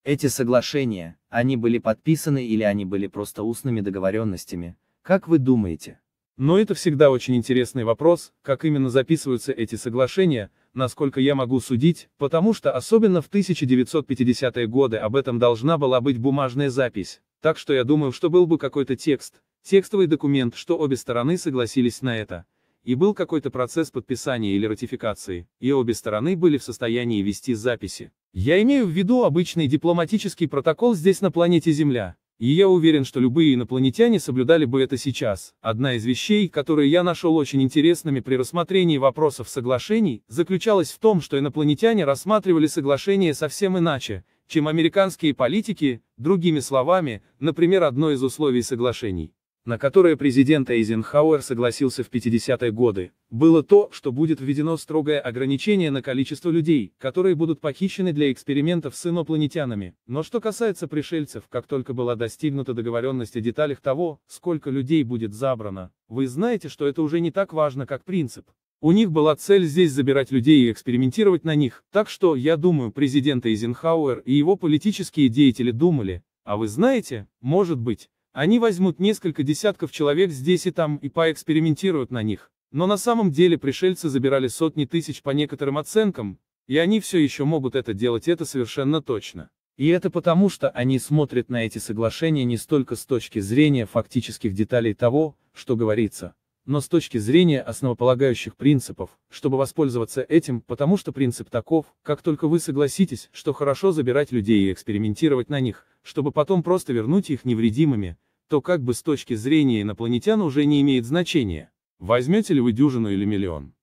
Эти 0.02 0.28
соглашения, 0.28 1.18
они 1.28 1.56
были 1.56 1.78
подписаны 1.78 2.46
или 2.46 2.62
они 2.62 2.84
были 2.84 3.06
просто 3.06 3.42
устными 3.42 3.82
договоренностями, 3.82 4.76
как 5.02 5.28
вы 5.28 5.38
думаете? 5.38 5.98
Но 6.36 6.58
это 6.58 6.74
всегда 6.74 7.10
очень 7.10 7.36
интересный 7.36 7.84
вопрос, 7.84 8.32
как 8.42 8.64
именно 8.64 8.88
записываются 8.88 9.52
эти 9.52 9.74
соглашения, 9.74 10.50
насколько 10.72 11.20
я 11.20 11.34
могу 11.34 11.60
судить, 11.60 12.08
потому 12.16 12.54
что 12.54 12.72
особенно 12.72 13.20
в 13.20 13.28
1950-е 13.28 14.66
годы 14.66 14.98
об 14.98 15.16
этом 15.16 15.38
должна 15.38 15.78
была 15.78 16.00
быть 16.00 16.18
бумажная 16.18 16.70
запись. 16.70 17.20
Так 17.40 17.58
что 17.58 17.72
я 17.72 17.84
думаю, 17.84 18.12
что 18.12 18.30
был 18.30 18.46
бы 18.46 18.56
какой-то 18.56 18.94
текст, 18.96 19.42
текстовый 19.62 20.06
документ, 20.06 20.54
что 20.54 20.78
обе 20.78 20.96
стороны 20.96 21.36
согласились 21.36 22.02
на 22.02 22.16
это. 22.16 22.44
И 22.84 22.94
был 22.94 23.12
какой-то 23.12 23.50
процесс 23.50 23.90
подписания 23.90 24.54
или 24.54 24.64
ратификации, 24.64 25.46
и 25.60 25.72
обе 25.72 25.92
стороны 25.92 26.36
были 26.36 26.56
в 26.56 26.62
состоянии 26.62 27.20
вести 27.20 27.52
записи. 27.52 28.12
Я 28.32 28.62
имею 28.62 28.86
в 28.86 28.90
виду 28.90 29.24
обычный 29.24 29.66
дипломатический 29.66 30.46
протокол 30.46 30.94
здесь 30.94 31.20
на 31.20 31.32
планете 31.32 31.72
Земля. 31.72 32.14
И 32.38 32.46
я 32.46 32.68
уверен, 32.68 33.04
что 33.04 33.18
любые 33.18 33.54
инопланетяне 33.54 34.20
соблюдали 34.20 34.66
бы 34.66 34.80
это 34.80 34.96
сейчас. 34.96 35.52
Одна 35.60 35.94
из 35.94 36.06
вещей, 36.06 36.48
которые 36.48 36.90
я 36.90 37.02
нашел 37.02 37.34
очень 37.34 37.60
интересными 37.60 38.20
при 38.20 38.36
рассмотрении 38.36 38.98
вопросов 38.98 39.48
соглашений, 39.48 40.22
заключалась 40.28 40.92
в 40.92 41.00
том, 41.00 41.20
что 41.20 41.38
инопланетяне 41.38 42.04
рассматривали 42.04 42.68
соглашения 42.68 43.34
совсем 43.34 43.76
иначе, 43.76 44.24
чем 44.46 44.68
американские 44.68 45.34
политики, 45.34 46.00
другими 46.16 46.60
словами, 46.60 47.22
например, 47.40 47.82
одно 47.82 48.12
из 48.12 48.22
условий 48.22 48.62
соглашений 48.62 49.34
на 49.64 49.78
которое 49.78 50.16
президент 50.16 50.70
Эйзенхауэр 50.70 51.42
согласился 51.42 52.02
в 52.02 52.10
50-е 52.10 52.72
годы, 52.72 53.12
было 53.30 53.62
то, 53.62 53.90
что 53.92 54.10
будет 54.10 54.40
введено 54.40 54.76
строгое 54.76 55.20
ограничение 55.20 55.90
на 55.90 56.02
количество 56.02 56.50
людей, 56.50 56.94
которые 56.98 57.34
будут 57.34 57.60
похищены 57.60 58.12
для 58.12 58.32
экспериментов 58.32 58.96
с 58.96 59.06
инопланетянами. 59.06 59.94
Но 60.06 60.22
что 60.22 60.40
касается 60.40 60.88
пришельцев, 60.88 61.44
как 61.48 61.66
только 61.66 61.92
была 61.92 62.16
достигнута 62.16 62.72
договоренность 62.72 63.36
о 63.36 63.40
деталях 63.40 63.80
того, 63.80 64.20
сколько 64.26 64.70
людей 64.70 65.02
будет 65.04 65.34
забрано, 65.34 65.92
вы 66.08 66.26
знаете, 66.26 66.68
что 66.68 66.86
это 66.86 67.02
уже 67.02 67.20
не 67.20 67.30
так 67.30 67.52
важно, 67.52 67.86
как 67.86 68.04
принцип. 68.04 68.46
У 68.82 68.92
них 68.92 69.12
была 69.12 69.36
цель 69.36 69.66
здесь 69.66 69.92
забирать 69.92 70.30
людей 70.30 70.62
и 70.62 70.72
экспериментировать 70.72 71.44
на 71.44 71.54
них, 71.54 71.84
так 71.92 72.08
что, 72.08 72.34
я 72.34 72.56
думаю, 72.56 72.92
президент 72.92 73.44
Эйзенхауэр 73.44 74.20
и 74.20 74.32
его 74.32 74.56
политические 74.56 75.28
деятели 75.28 75.70
думали, 75.70 76.22
а 76.44 76.56
вы 76.56 76.66
знаете, 76.66 77.28
может 77.42 77.78
быть, 77.78 78.08
они 78.32 78.58
возьмут 78.58 79.00
несколько 79.00 79.42
десятков 79.42 79.90
человек 79.90 80.30
здесь 80.30 80.66
и 80.66 80.70
там 80.70 80.96
и 80.98 81.08
поэкспериментируют 81.08 82.10
на 82.10 82.22
них. 82.22 82.50
Но 82.70 82.86
на 82.86 82.96
самом 82.96 83.32
деле 83.32 83.58
пришельцы 83.58 84.08
забирали 84.08 84.46
сотни 84.46 84.84
тысяч 84.84 85.22
по 85.22 85.30
некоторым 85.30 85.78
оценкам, 85.78 86.38
и 86.68 86.76
они 86.78 87.00
все 87.00 87.18
еще 87.18 87.44
могут 87.44 87.74
это 87.74 87.92
делать, 87.94 88.28
это 88.28 88.44
совершенно 88.44 89.02
точно. 89.02 89.50
И 89.76 89.88
это 89.88 90.10
потому, 90.10 90.48
что 90.48 90.68
они 90.70 90.98
смотрят 90.98 91.48
на 91.48 91.64
эти 91.64 91.78
соглашения 91.78 92.44
не 92.44 92.56
столько 92.56 92.94
с 92.94 93.06
точки 93.06 93.40
зрения 93.40 93.86
фактических 93.86 94.54
деталей 94.54 94.94
того, 94.94 95.36
что 95.52 95.74
говорится, 95.74 96.34
но 96.66 96.80
с 96.80 96.88
точки 96.88 97.18
зрения 97.18 97.60
основополагающих 97.60 98.54
принципов, 98.54 99.10
чтобы 99.28 99.58
воспользоваться 99.58 100.22
этим, 100.22 100.60
потому 100.60 100.96
что 100.96 101.10
принцип 101.10 101.50
таков, 101.50 101.86
как 102.02 102.22
только 102.22 102.46
вы 102.46 102.60
согласитесь, 102.60 103.28
что 103.32 103.52
хорошо 103.52 103.90
забирать 103.90 104.30
людей 104.30 104.68
и 104.68 104.72
экспериментировать 104.72 105.48
на 105.48 105.58
них, 105.58 105.86
чтобы 106.02 106.32
потом 106.32 106.62
просто 106.62 106.92
вернуть 106.92 107.30
их 107.30 107.44
невредимыми, 107.44 108.16
то 108.48 108.60
как 108.60 108.82
бы 108.82 108.94
с 108.94 109.02
точки 109.02 109.34
зрения 109.34 109.82
инопланетян 109.82 110.42
уже 110.42 110.64
не 110.64 110.80
имеет 110.80 111.06
значения. 111.06 111.70
Возьмете 111.98 112.54
ли 112.54 112.60
вы 112.60 112.72
дюжину 112.72 113.10
или 113.10 113.24
миллион? 113.24 113.74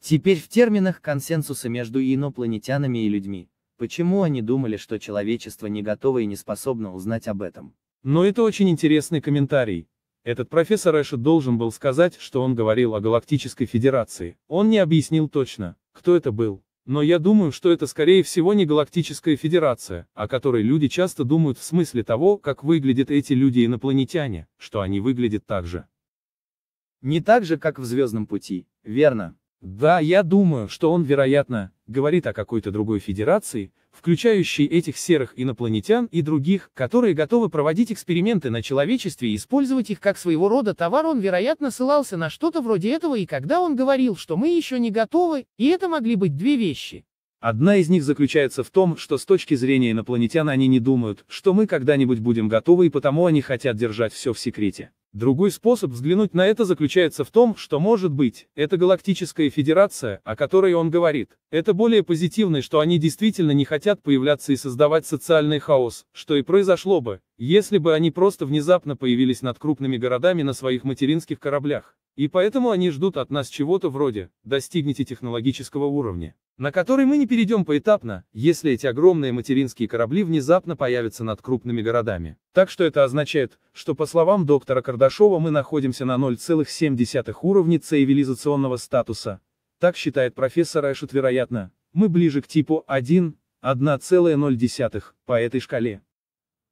Теперь 0.00 0.38
в 0.38 0.48
терминах 0.48 1.00
консенсуса 1.00 1.68
между 1.68 2.00
инопланетянами 2.00 3.04
и 3.04 3.08
людьми. 3.08 3.50
Почему 3.76 4.22
они 4.22 4.40
думали, 4.40 4.76
что 4.76 4.98
человечество 4.98 5.66
не 5.66 5.82
готово 5.82 6.20
и 6.20 6.26
не 6.26 6.36
способно 6.36 6.94
узнать 6.94 7.28
об 7.28 7.42
этом? 7.42 7.74
Но 8.02 8.24
это 8.24 8.42
очень 8.42 8.70
интересный 8.70 9.20
комментарий. 9.20 9.88
Этот 10.24 10.48
профессор 10.48 10.98
Эшет 11.02 11.20
должен 11.20 11.58
был 11.58 11.70
сказать, 11.70 12.16
что 12.18 12.42
он 12.42 12.54
говорил 12.54 12.94
о 12.94 13.00
Галактической 13.00 13.66
Федерации. 13.66 14.38
Он 14.48 14.70
не 14.70 14.78
объяснил 14.78 15.28
точно, 15.28 15.76
кто 15.92 16.16
это 16.16 16.32
был. 16.32 16.63
Но 16.86 17.00
я 17.00 17.18
думаю, 17.18 17.50
что 17.50 17.72
это 17.72 17.86
скорее 17.86 18.22
всего 18.22 18.52
не 18.52 18.66
Галактическая 18.66 19.36
Федерация, 19.36 20.06
о 20.12 20.28
которой 20.28 20.62
люди 20.62 20.88
часто 20.88 21.24
думают 21.24 21.58
в 21.58 21.62
смысле 21.62 22.04
того, 22.04 22.36
как 22.36 22.62
выглядят 22.62 23.10
эти 23.10 23.32
люди-инопланетяне, 23.32 24.48
что 24.58 24.82
они 24.82 25.00
выглядят 25.00 25.46
так 25.46 25.66
же. 25.66 25.86
Не 27.00 27.22
так 27.22 27.44
же, 27.44 27.56
как 27.56 27.78
в 27.78 27.84
Звездном 27.84 28.26
пути, 28.26 28.66
верно? 28.82 29.36
Да, 29.62 29.98
я 29.98 30.22
думаю, 30.22 30.68
что 30.68 30.92
он, 30.92 31.04
вероятно, 31.04 31.72
говорит 31.86 32.26
о 32.26 32.32
какой-то 32.32 32.70
другой 32.70 32.98
федерации, 32.98 33.72
включающей 33.90 34.64
этих 34.66 34.96
серых 34.96 35.32
инопланетян 35.36 36.06
и 36.06 36.22
других, 36.22 36.70
которые 36.74 37.14
готовы 37.14 37.48
проводить 37.48 37.92
эксперименты 37.92 38.50
на 38.50 38.62
человечестве 38.62 39.30
и 39.30 39.36
использовать 39.36 39.90
их 39.90 40.00
как 40.00 40.18
своего 40.18 40.48
рода 40.48 40.74
товар. 40.74 41.06
Он, 41.06 41.20
вероятно, 41.20 41.70
ссылался 41.70 42.16
на 42.16 42.30
что-то 42.30 42.60
вроде 42.60 42.90
этого 42.90 43.16
и 43.16 43.26
когда 43.26 43.60
он 43.60 43.76
говорил, 43.76 44.16
что 44.16 44.36
мы 44.36 44.48
еще 44.48 44.78
не 44.78 44.90
готовы, 44.90 45.46
и 45.58 45.68
это 45.68 45.88
могли 45.88 46.16
быть 46.16 46.36
две 46.36 46.56
вещи. 46.56 47.04
Одна 47.40 47.76
из 47.76 47.90
них 47.90 48.02
заключается 48.04 48.64
в 48.64 48.70
том, 48.70 48.96
что 48.96 49.18
с 49.18 49.26
точки 49.26 49.54
зрения 49.54 49.90
инопланетян 49.90 50.48
они 50.48 50.66
не 50.66 50.80
думают, 50.80 51.26
что 51.28 51.52
мы 51.52 51.66
когда-нибудь 51.66 52.20
будем 52.20 52.48
готовы 52.48 52.86
и 52.86 52.90
потому 52.90 53.26
они 53.26 53.42
хотят 53.42 53.76
держать 53.76 54.14
все 54.14 54.32
в 54.32 54.38
секрете. 54.38 54.92
Другой 55.14 55.52
способ 55.52 55.92
взглянуть 55.92 56.34
на 56.34 56.44
это 56.44 56.64
заключается 56.64 57.22
в 57.22 57.30
том, 57.30 57.54
что 57.54 57.78
может 57.78 58.10
быть, 58.10 58.48
это 58.56 58.76
галактическая 58.76 59.48
федерация, 59.48 60.20
о 60.24 60.34
которой 60.34 60.74
он 60.74 60.90
говорит. 60.90 61.38
Это 61.52 61.72
более 61.72 62.02
позитивный, 62.02 62.62
что 62.62 62.80
они 62.80 62.98
действительно 62.98 63.52
не 63.52 63.64
хотят 63.64 64.02
появляться 64.02 64.52
и 64.52 64.56
создавать 64.56 65.06
социальный 65.06 65.60
хаос, 65.60 66.04
что 66.10 66.34
и 66.34 66.42
произошло 66.42 67.00
бы, 67.00 67.20
если 67.36 67.78
бы 67.78 67.94
они 67.94 68.10
просто 68.10 68.46
внезапно 68.46 68.96
появились 68.96 69.42
над 69.42 69.58
крупными 69.58 69.96
городами 69.96 70.42
на 70.42 70.52
своих 70.52 70.84
материнских 70.84 71.40
кораблях. 71.40 71.96
И 72.16 72.28
поэтому 72.28 72.70
они 72.70 72.90
ждут 72.90 73.16
от 73.16 73.30
нас 73.30 73.48
чего-то 73.48 73.90
вроде 73.90 74.30
«достигните 74.44 75.04
технологического 75.04 75.86
уровня», 75.86 76.36
на 76.58 76.70
который 76.70 77.06
мы 77.06 77.18
не 77.18 77.26
перейдем 77.26 77.64
поэтапно, 77.64 78.24
если 78.32 78.70
эти 78.70 78.86
огромные 78.86 79.32
материнские 79.32 79.88
корабли 79.88 80.22
внезапно 80.22 80.76
появятся 80.76 81.24
над 81.24 81.42
крупными 81.42 81.82
городами. 81.82 82.36
Так 82.52 82.70
что 82.70 82.84
это 82.84 83.02
означает, 83.02 83.58
что 83.72 83.96
по 83.96 84.06
словам 84.06 84.46
доктора 84.46 84.80
Кардашова 84.80 85.40
мы 85.40 85.50
находимся 85.50 86.04
на 86.04 86.14
0,7 86.14 87.34
уровне 87.42 87.78
цивилизационного 87.78 88.76
статуса. 88.76 89.40
Так 89.80 89.96
считает 89.96 90.36
профессор 90.36 90.92
Эшет 90.92 91.12
вероятно. 91.12 91.72
Мы 91.92 92.08
ближе 92.08 92.42
к 92.42 92.46
типу 92.46 92.84
1, 92.86 93.36
1,0 93.64 95.02
по 95.26 95.40
этой 95.40 95.60
шкале. 95.60 96.00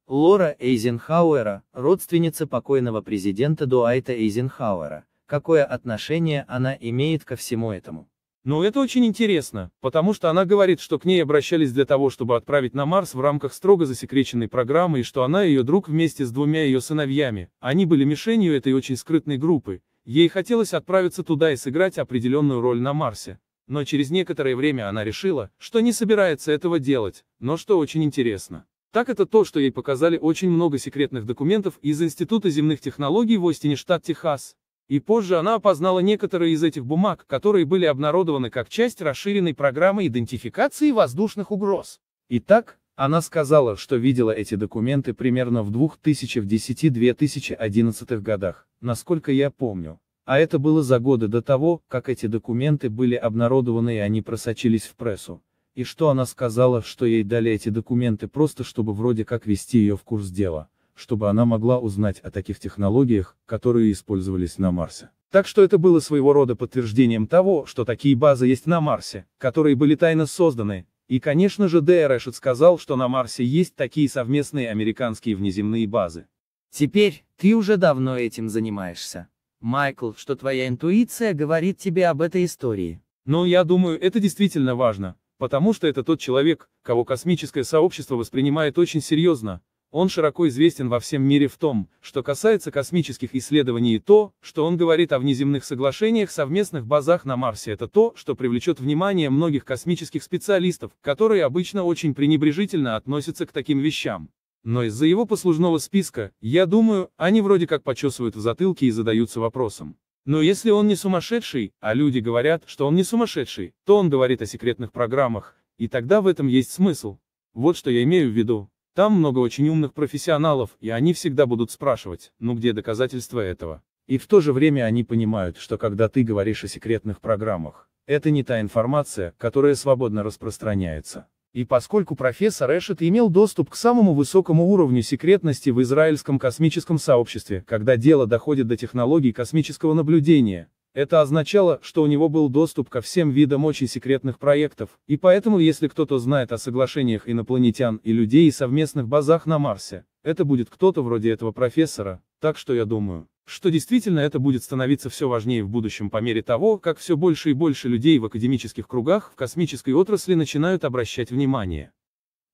Лора 0.07 0.57
Эйзенхауэра, 0.59 1.63
родственница 1.71 2.45
покойного 2.45 3.01
президента 3.01 3.65
Дуайта 3.65 4.11
Эйзенхауэра. 4.11 5.05
Какое 5.25 5.63
отношение 5.63 6.43
она 6.49 6.77
имеет 6.77 7.23
ко 7.23 7.37
всему 7.37 7.71
этому? 7.71 8.09
Ну 8.43 8.63
это 8.63 8.81
очень 8.81 9.05
интересно, 9.05 9.71
потому 9.79 10.13
что 10.13 10.29
она 10.29 10.43
говорит, 10.43 10.81
что 10.81 10.99
к 10.99 11.05
ней 11.05 11.23
обращались 11.23 11.71
для 11.71 11.85
того, 11.85 12.09
чтобы 12.09 12.35
отправить 12.35 12.73
на 12.73 12.85
Марс 12.85 13.13
в 13.13 13.21
рамках 13.21 13.53
строго 13.53 13.85
засекреченной 13.85 14.49
программы 14.49 14.99
и 14.99 15.03
что 15.03 15.23
она 15.23 15.45
и 15.45 15.51
ее 15.51 15.63
друг 15.63 15.87
вместе 15.87 16.25
с 16.25 16.31
двумя 16.31 16.65
ее 16.65 16.81
сыновьями, 16.81 17.49
они 17.61 17.85
были 17.85 18.03
мишенью 18.03 18.53
этой 18.53 18.73
очень 18.73 18.97
скрытной 18.97 19.37
группы, 19.37 19.81
ей 20.03 20.27
хотелось 20.27 20.73
отправиться 20.73 21.23
туда 21.23 21.53
и 21.53 21.55
сыграть 21.55 21.97
определенную 21.97 22.59
роль 22.59 22.81
на 22.81 22.91
Марсе. 22.91 23.39
Но 23.67 23.85
через 23.85 24.11
некоторое 24.11 24.57
время 24.57 24.89
она 24.89 25.05
решила, 25.05 25.49
что 25.57 25.79
не 25.79 25.93
собирается 25.93 26.51
этого 26.51 26.77
делать, 26.77 27.23
но 27.39 27.55
что 27.55 27.77
очень 27.77 28.03
интересно. 28.03 28.65
Так 28.93 29.09
это 29.09 29.25
то, 29.25 29.43
что 29.43 29.59
ей 29.59 29.71
показали 29.71 30.19
очень 30.19 30.51
много 30.51 30.77
секретных 30.77 31.25
документов 31.25 31.79
из 31.81 31.99
Института 32.03 32.51
земных 32.51 32.79
технологий 32.79 33.37
в 33.37 33.47
Остине, 33.47 33.75
штат 33.75 34.03
Техас. 34.03 34.55
И 34.87 34.99
позже 34.99 35.39
она 35.39 35.55
опознала 35.55 35.99
некоторые 35.99 36.53
из 36.53 36.63
этих 36.63 36.85
бумаг, 36.85 37.25
которые 37.25 37.65
были 37.65 37.85
обнародованы 37.85 38.51
как 38.51 38.69
часть 38.69 39.01
расширенной 39.01 39.55
программы 39.55 40.05
идентификации 40.05 40.91
воздушных 40.91 41.49
угроз. 41.49 42.01
Итак, 42.29 42.77
она 42.95 43.21
сказала, 43.21 43.77
что 43.77 43.95
видела 43.95 44.29
эти 44.29 44.53
документы 44.53 45.15
примерно 45.15 45.63
в 45.63 45.71
2010-2011 45.71 48.19
годах, 48.19 48.67
насколько 48.79 49.31
я 49.31 49.49
помню. 49.49 49.99
А 50.25 50.37
это 50.37 50.59
было 50.59 50.83
за 50.83 50.99
годы 50.99 51.27
до 51.27 51.41
того, 51.41 51.81
как 51.87 52.09
эти 52.09 52.27
документы 52.27 52.91
были 52.91 53.15
обнародованы 53.15 53.95
и 53.95 53.99
они 53.99 54.21
просочились 54.21 54.83
в 54.83 54.95
прессу. 54.95 55.41
И 55.75 55.83
что 55.83 56.09
она 56.09 56.25
сказала, 56.27 56.83
что 56.83 57.05
ей 57.05 57.23
дали 57.23 57.51
эти 57.51 57.69
документы 57.69 58.27
просто 58.27 58.63
чтобы 58.63 58.93
вроде 58.93 59.25
как 59.25 59.47
вести 59.47 59.79
ее 59.79 59.97
в 59.97 60.03
курс 60.03 60.29
дела, 60.29 60.69
чтобы 60.93 61.29
она 61.29 61.45
могла 61.45 61.79
узнать 61.79 62.19
о 62.19 62.29
таких 62.29 62.59
технологиях, 62.59 63.35
которые 63.47 63.91
использовались 63.91 64.59
на 64.59 64.71
Марсе. 64.71 65.09
Так 65.31 65.47
что 65.47 65.63
это 65.63 65.79
было 65.79 65.99
своего 65.99 66.31
рода 66.31 66.55
подтверждением 66.55 67.25
того, 67.25 67.65
что 67.65 67.85
такие 67.85 68.15
базы 68.15 68.45
есть 68.45 68.67
на 68.67 68.81
Марсе, 68.81 69.25
которые 69.39 69.75
были 69.75 69.95
тайно 69.95 70.27
созданы. 70.27 70.85
И 71.07 71.19
конечно 71.19 71.67
же 71.67 71.81
Д. 71.81 72.07
Решет 72.07 72.35
сказал, 72.35 72.77
что 72.77 72.95
на 72.95 73.07
Марсе 73.07 73.43
есть 73.43 73.75
такие 73.75 74.07
совместные 74.07 74.69
американские 74.69 75.35
внеземные 75.35 75.87
базы. 75.87 76.27
Теперь, 76.69 77.25
ты 77.37 77.55
уже 77.55 77.77
давно 77.77 78.15
этим 78.15 78.47
занимаешься. 78.47 79.27
Майкл, 79.59 80.11
что 80.13 80.35
твоя 80.35 80.67
интуиция 80.67 81.33
говорит 81.33 81.79
тебе 81.79 82.07
об 82.07 82.21
этой 82.21 82.45
истории. 82.45 83.01
Ну, 83.25 83.45
я 83.45 83.63
думаю, 83.63 83.99
это 83.99 84.19
действительно 84.19 84.75
важно, 84.75 85.15
Потому 85.37 85.73
что 85.73 85.87
это 85.87 86.03
тот 86.03 86.19
человек, 86.19 86.69
кого 86.81 87.05
космическое 87.05 87.63
сообщество 87.63 88.15
воспринимает 88.15 88.77
очень 88.77 89.01
серьезно. 89.01 89.61
Он 89.93 90.09
широко 90.09 90.47
известен 90.47 90.89
во 90.89 90.99
всем 90.99 91.21
мире 91.21 91.47
в 91.47 91.57
том, 91.57 91.87
что 92.01 92.23
касается 92.23 92.71
космических 92.71 93.35
исследований 93.35 93.93
и 93.93 93.99
то, 93.99 94.33
что 94.41 94.65
он 94.65 94.75
говорит 94.75 95.11
о 95.11 95.19
внеземных 95.19 95.63
соглашениях 95.63 96.31
совместных 96.31 96.87
базах 96.87 97.25
на 97.25 97.37
Марсе, 97.37 97.73
это 97.73 97.87
то, 97.87 98.11
что 98.15 98.35
привлечет 98.35 98.79
внимание 98.79 99.29
многих 99.29 99.65
космических 99.65 100.23
специалистов, 100.23 100.91
которые 101.01 101.43
обычно 101.43 101.83
очень 101.83 102.15
пренебрежительно 102.15 102.95
относятся 102.95 103.45
к 103.45 103.51
таким 103.51 103.77
вещам. 103.77 104.29
Но 104.63 104.81
из-за 104.81 105.05
его 105.05 105.27
послужного 105.27 105.77
списка, 105.77 106.31
я 106.41 106.65
думаю, 106.65 107.11
они 107.17 107.41
вроде 107.41 107.67
как 107.67 107.83
почесывают 107.83 108.35
в 108.35 108.39
затылке 108.39 108.87
и 108.87 108.91
задаются 108.91 109.39
вопросом. 109.39 109.95
Но 110.25 110.41
если 110.41 110.69
он 110.69 110.87
не 110.87 110.95
сумасшедший, 110.95 111.73
а 111.81 111.93
люди 111.93 112.19
говорят, 112.19 112.63
что 112.65 112.87
он 112.87 112.95
не 112.95 113.03
сумасшедший, 113.03 113.73
то 113.85 113.97
он 113.97 114.09
говорит 114.09 114.41
о 114.41 114.45
секретных 114.45 114.91
программах, 114.91 115.55
и 115.77 115.87
тогда 115.87 116.21
в 116.21 116.27
этом 116.27 116.47
есть 116.47 116.71
смысл. 116.71 117.17
Вот 117.53 117.75
что 117.75 117.91
я 117.91 118.03
имею 118.03 118.29
в 118.29 118.33
виду. 118.33 118.69
Там 118.95 119.13
много 119.13 119.39
очень 119.39 119.67
умных 119.67 119.93
профессионалов, 119.93 120.77
и 120.79 120.89
они 120.89 121.13
всегда 121.13 121.45
будут 121.45 121.71
спрашивать, 121.71 122.31
ну 122.39 122.53
где 122.53 122.73
доказательства 122.73 123.39
этого? 123.39 123.81
И 124.05 124.17
в 124.17 124.27
то 124.27 124.39
же 124.39 124.53
время 124.53 124.83
они 124.83 125.03
понимают, 125.03 125.57
что 125.57 125.77
когда 125.77 126.09
ты 126.09 126.23
говоришь 126.23 126.63
о 126.63 126.67
секретных 126.67 127.19
программах, 127.19 127.89
это 128.05 128.31
не 128.31 128.43
та 128.43 128.61
информация, 128.61 129.33
которая 129.37 129.75
свободно 129.75 130.23
распространяется. 130.23 131.27
И 131.53 131.65
поскольку 131.65 132.15
профессор 132.15 132.75
Эшет 132.75 133.03
имел 133.03 133.29
доступ 133.29 133.69
к 133.69 133.75
самому 133.75 134.15
высокому 134.15 134.65
уровню 134.69 135.03
секретности 135.03 135.69
в 135.69 135.81
израильском 135.83 136.39
космическом 136.39 136.97
сообществе, 136.97 137.63
когда 137.67 137.95
дело 137.95 138.25
доходит 138.25 138.67
до 138.67 138.75
технологий 138.75 139.31
космического 139.31 139.93
наблюдения, 139.93 140.69
это 140.95 141.21
означало, 141.21 141.79
что 141.83 142.01
у 142.01 142.07
него 142.07 142.27
был 142.27 142.49
доступ 142.49 142.89
ко 142.89 143.01
всем 143.01 143.29
видам 143.29 143.65
очень 143.65 143.87
секретных 143.87 144.39
проектов, 144.39 144.89
и 145.07 145.15
поэтому 145.15 145.59
если 145.59 145.87
кто-то 145.87 146.17
знает 146.17 146.51
о 146.51 146.57
соглашениях 146.57 147.29
инопланетян 147.29 147.97
и 147.97 148.11
людей 148.13 148.47
и 148.47 148.51
совместных 148.51 149.07
базах 149.07 149.45
на 149.45 149.59
Марсе, 149.59 150.05
это 150.23 150.45
будет 150.45 150.71
кто-то 150.71 151.03
вроде 151.03 151.31
этого 151.31 151.51
профессора, 151.51 152.21
так 152.39 152.57
что 152.57 152.73
я 152.73 152.85
думаю, 152.85 153.27
что 153.45 153.69
действительно 153.69 154.19
это 154.19 154.39
будет 154.39 154.63
становиться 154.63 155.09
все 155.09 155.27
важнее 155.27 155.63
в 155.63 155.69
будущем 155.69 156.09
по 156.09 156.21
мере 156.21 156.41
того, 156.41 156.77
как 156.77 156.97
все 156.97 157.17
больше 157.17 157.49
и 157.49 157.53
больше 157.53 157.89
людей 157.89 158.19
в 158.19 158.25
академических 158.25 158.87
кругах 158.87 159.31
в 159.31 159.35
космической 159.35 159.91
отрасли 159.91 160.33
начинают 160.33 160.85
обращать 160.85 161.31
внимание. 161.31 161.91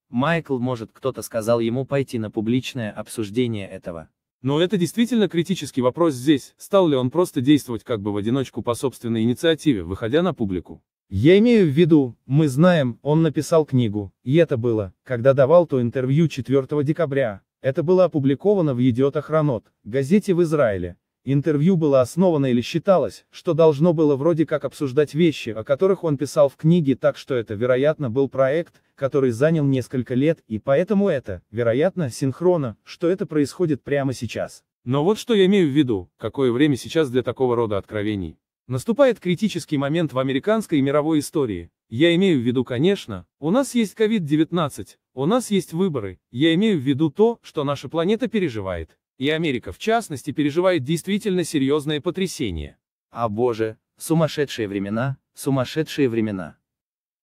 Майкл, 0.09 0.57
может 0.57 0.91
кто-то 0.91 1.21
сказал 1.21 1.59
ему 1.59 1.85
пойти 1.85 2.17
на 2.17 2.31
публичное 2.31 2.91
обсуждение 2.91 3.69
этого. 3.69 4.09
Но 4.41 4.61
это 4.61 4.77
действительно 4.77 5.27
критический 5.27 5.81
вопрос 5.81 6.13
здесь, 6.13 6.55
стал 6.57 6.87
ли 6.87 6.95
он 6.95 7.11
просто 7.11 7.41
действовать 7.41 7.83
как 7.83 8.01
бы 8.01 8.11
в 8.11 8.17
одиночку 8.17 8.61
по 8.61 8.73
собственной 8.73 9.23
инициативе, 9.23 9.83
выходя 9.83 10.21
на 10.23 10.33
публику. 10.33 10.81
Я 11.09 11.37
имею 11.39 11.65
в 11.65 11.69
виду, 11.69 12.15
мы 12.25 12.47
знаем, 12.47 12.99
он 13.01 13.21
написал 13.21 13.65
книгу, 13.65 14.13
и 14.23 14.35
это 14.35 14.57
было, 14.57 14.93
когда 15.03 15.33
давал 15.33 15.67
то 15.67 15.81
интервью 15.81 16.27
4 16.27 16.83
декабря, 16.83 17.41
это 17.61 17.83
было 17.83 18.05
опубликовано 18.05 18.73
в 18.73 18.79
Едиотах 18.79 19.29
Ранот, 19.29 19.65
газете 19.83 20.33
в 20.33 20.41
Израиле. 20.43 20.95
Интервью 21.25 21.75
было 21.75 21.99
основано 21.99 22.45
или 22.45 22.61
считалось, 22.61 23.25
что 23.29 23.53
должно 23.53 23.93
было 23.93 24.15
вроде 24.15 24.45
как 24.45 24.63
обсуждать 24.63 25.13
вещи, 25.13 25.49
о 25.49 25.65
которых 25.65 26.03
он 26.05 26.17
писал 26.17 26.47
в 26.47 26.55
книге, 26.55 26.95
так 26.95 27.17
что 27.17 27.35
это, 27.35 27.55
вероятно, 27.55 28.09
был 28.09 28.29
проект, 28.29 28.81
который 28.95 29.31
занял 29.31 29.65
несколько 29.65 30.15
лет, 30.15 30.39
и 30.47 30.59
поэтому 30.59 31.09
это, 31.09 31.41
вероятно, 31.51 32.09
синхронно, 32.09 32.77
что 32.83 33.09
это 33.09 33.25
происходит 33.25 33.83
прямо 33.83 34.13
сейчас. 34.13 34.63
Но 34.85 35.03
вот 35.03 35.19
что 35.19 35.33
я 35.33 35.45
имею 35.45 35.67
в 35.67 35.71
виду, 35.71 36.09
какое 36.17 36.53
время 36.53 36.77
сейчас 36.77 37.09
для 37.09 37.21
такого 37.21 37.55
рода 37.55 37.77
откровений. 37.77 38.37
Наступает 38.67 39.19
критический 39.19 39.77
момент 39.77 40.13
в 40.13 40.19
американской 40.19 40.77
и 40.77 40.81
мировой 40.81 41.19
истории. 41.19 41.69
Я 41.89 42.15
имею 42.15 42.39
в 42.39 42.43
виду, 42.43 42.63
конечно, 42.63 43.25
у 43.39 43.49
нас 43.49 43.73
есть 43.75 43.99
COVID-19, 43.99 44.87
у 45.19 45.25
нас 45.25 45.51
есть 45.51 45.73
выборы, 45.73 46.17
я 46.31 46.53
имею 46.53 46.79
в 46.79 46.81
виду 46.81 47.11
то, 47.11 47.39
что 47.41 47.65
наша 47.65 47.89
планета 47.89 48.29
переживает. 48.29 48.97
И 49.17 49.29
Америка, 49.29 49.73
в 49.73 49.77
частности, 49.77 50.31
переживает 50.31 50.85
действительно 50.85 51.43
серьезное 51.43 51.99
потрясение. 51.99 52.77
А 53.11 53.27
боже, 53.27 53.77
сумасшедшие 53.97 54.69
времена, 54.69 55.17
сумасшедшие 55.33 56.07
времена. 56.07 56.55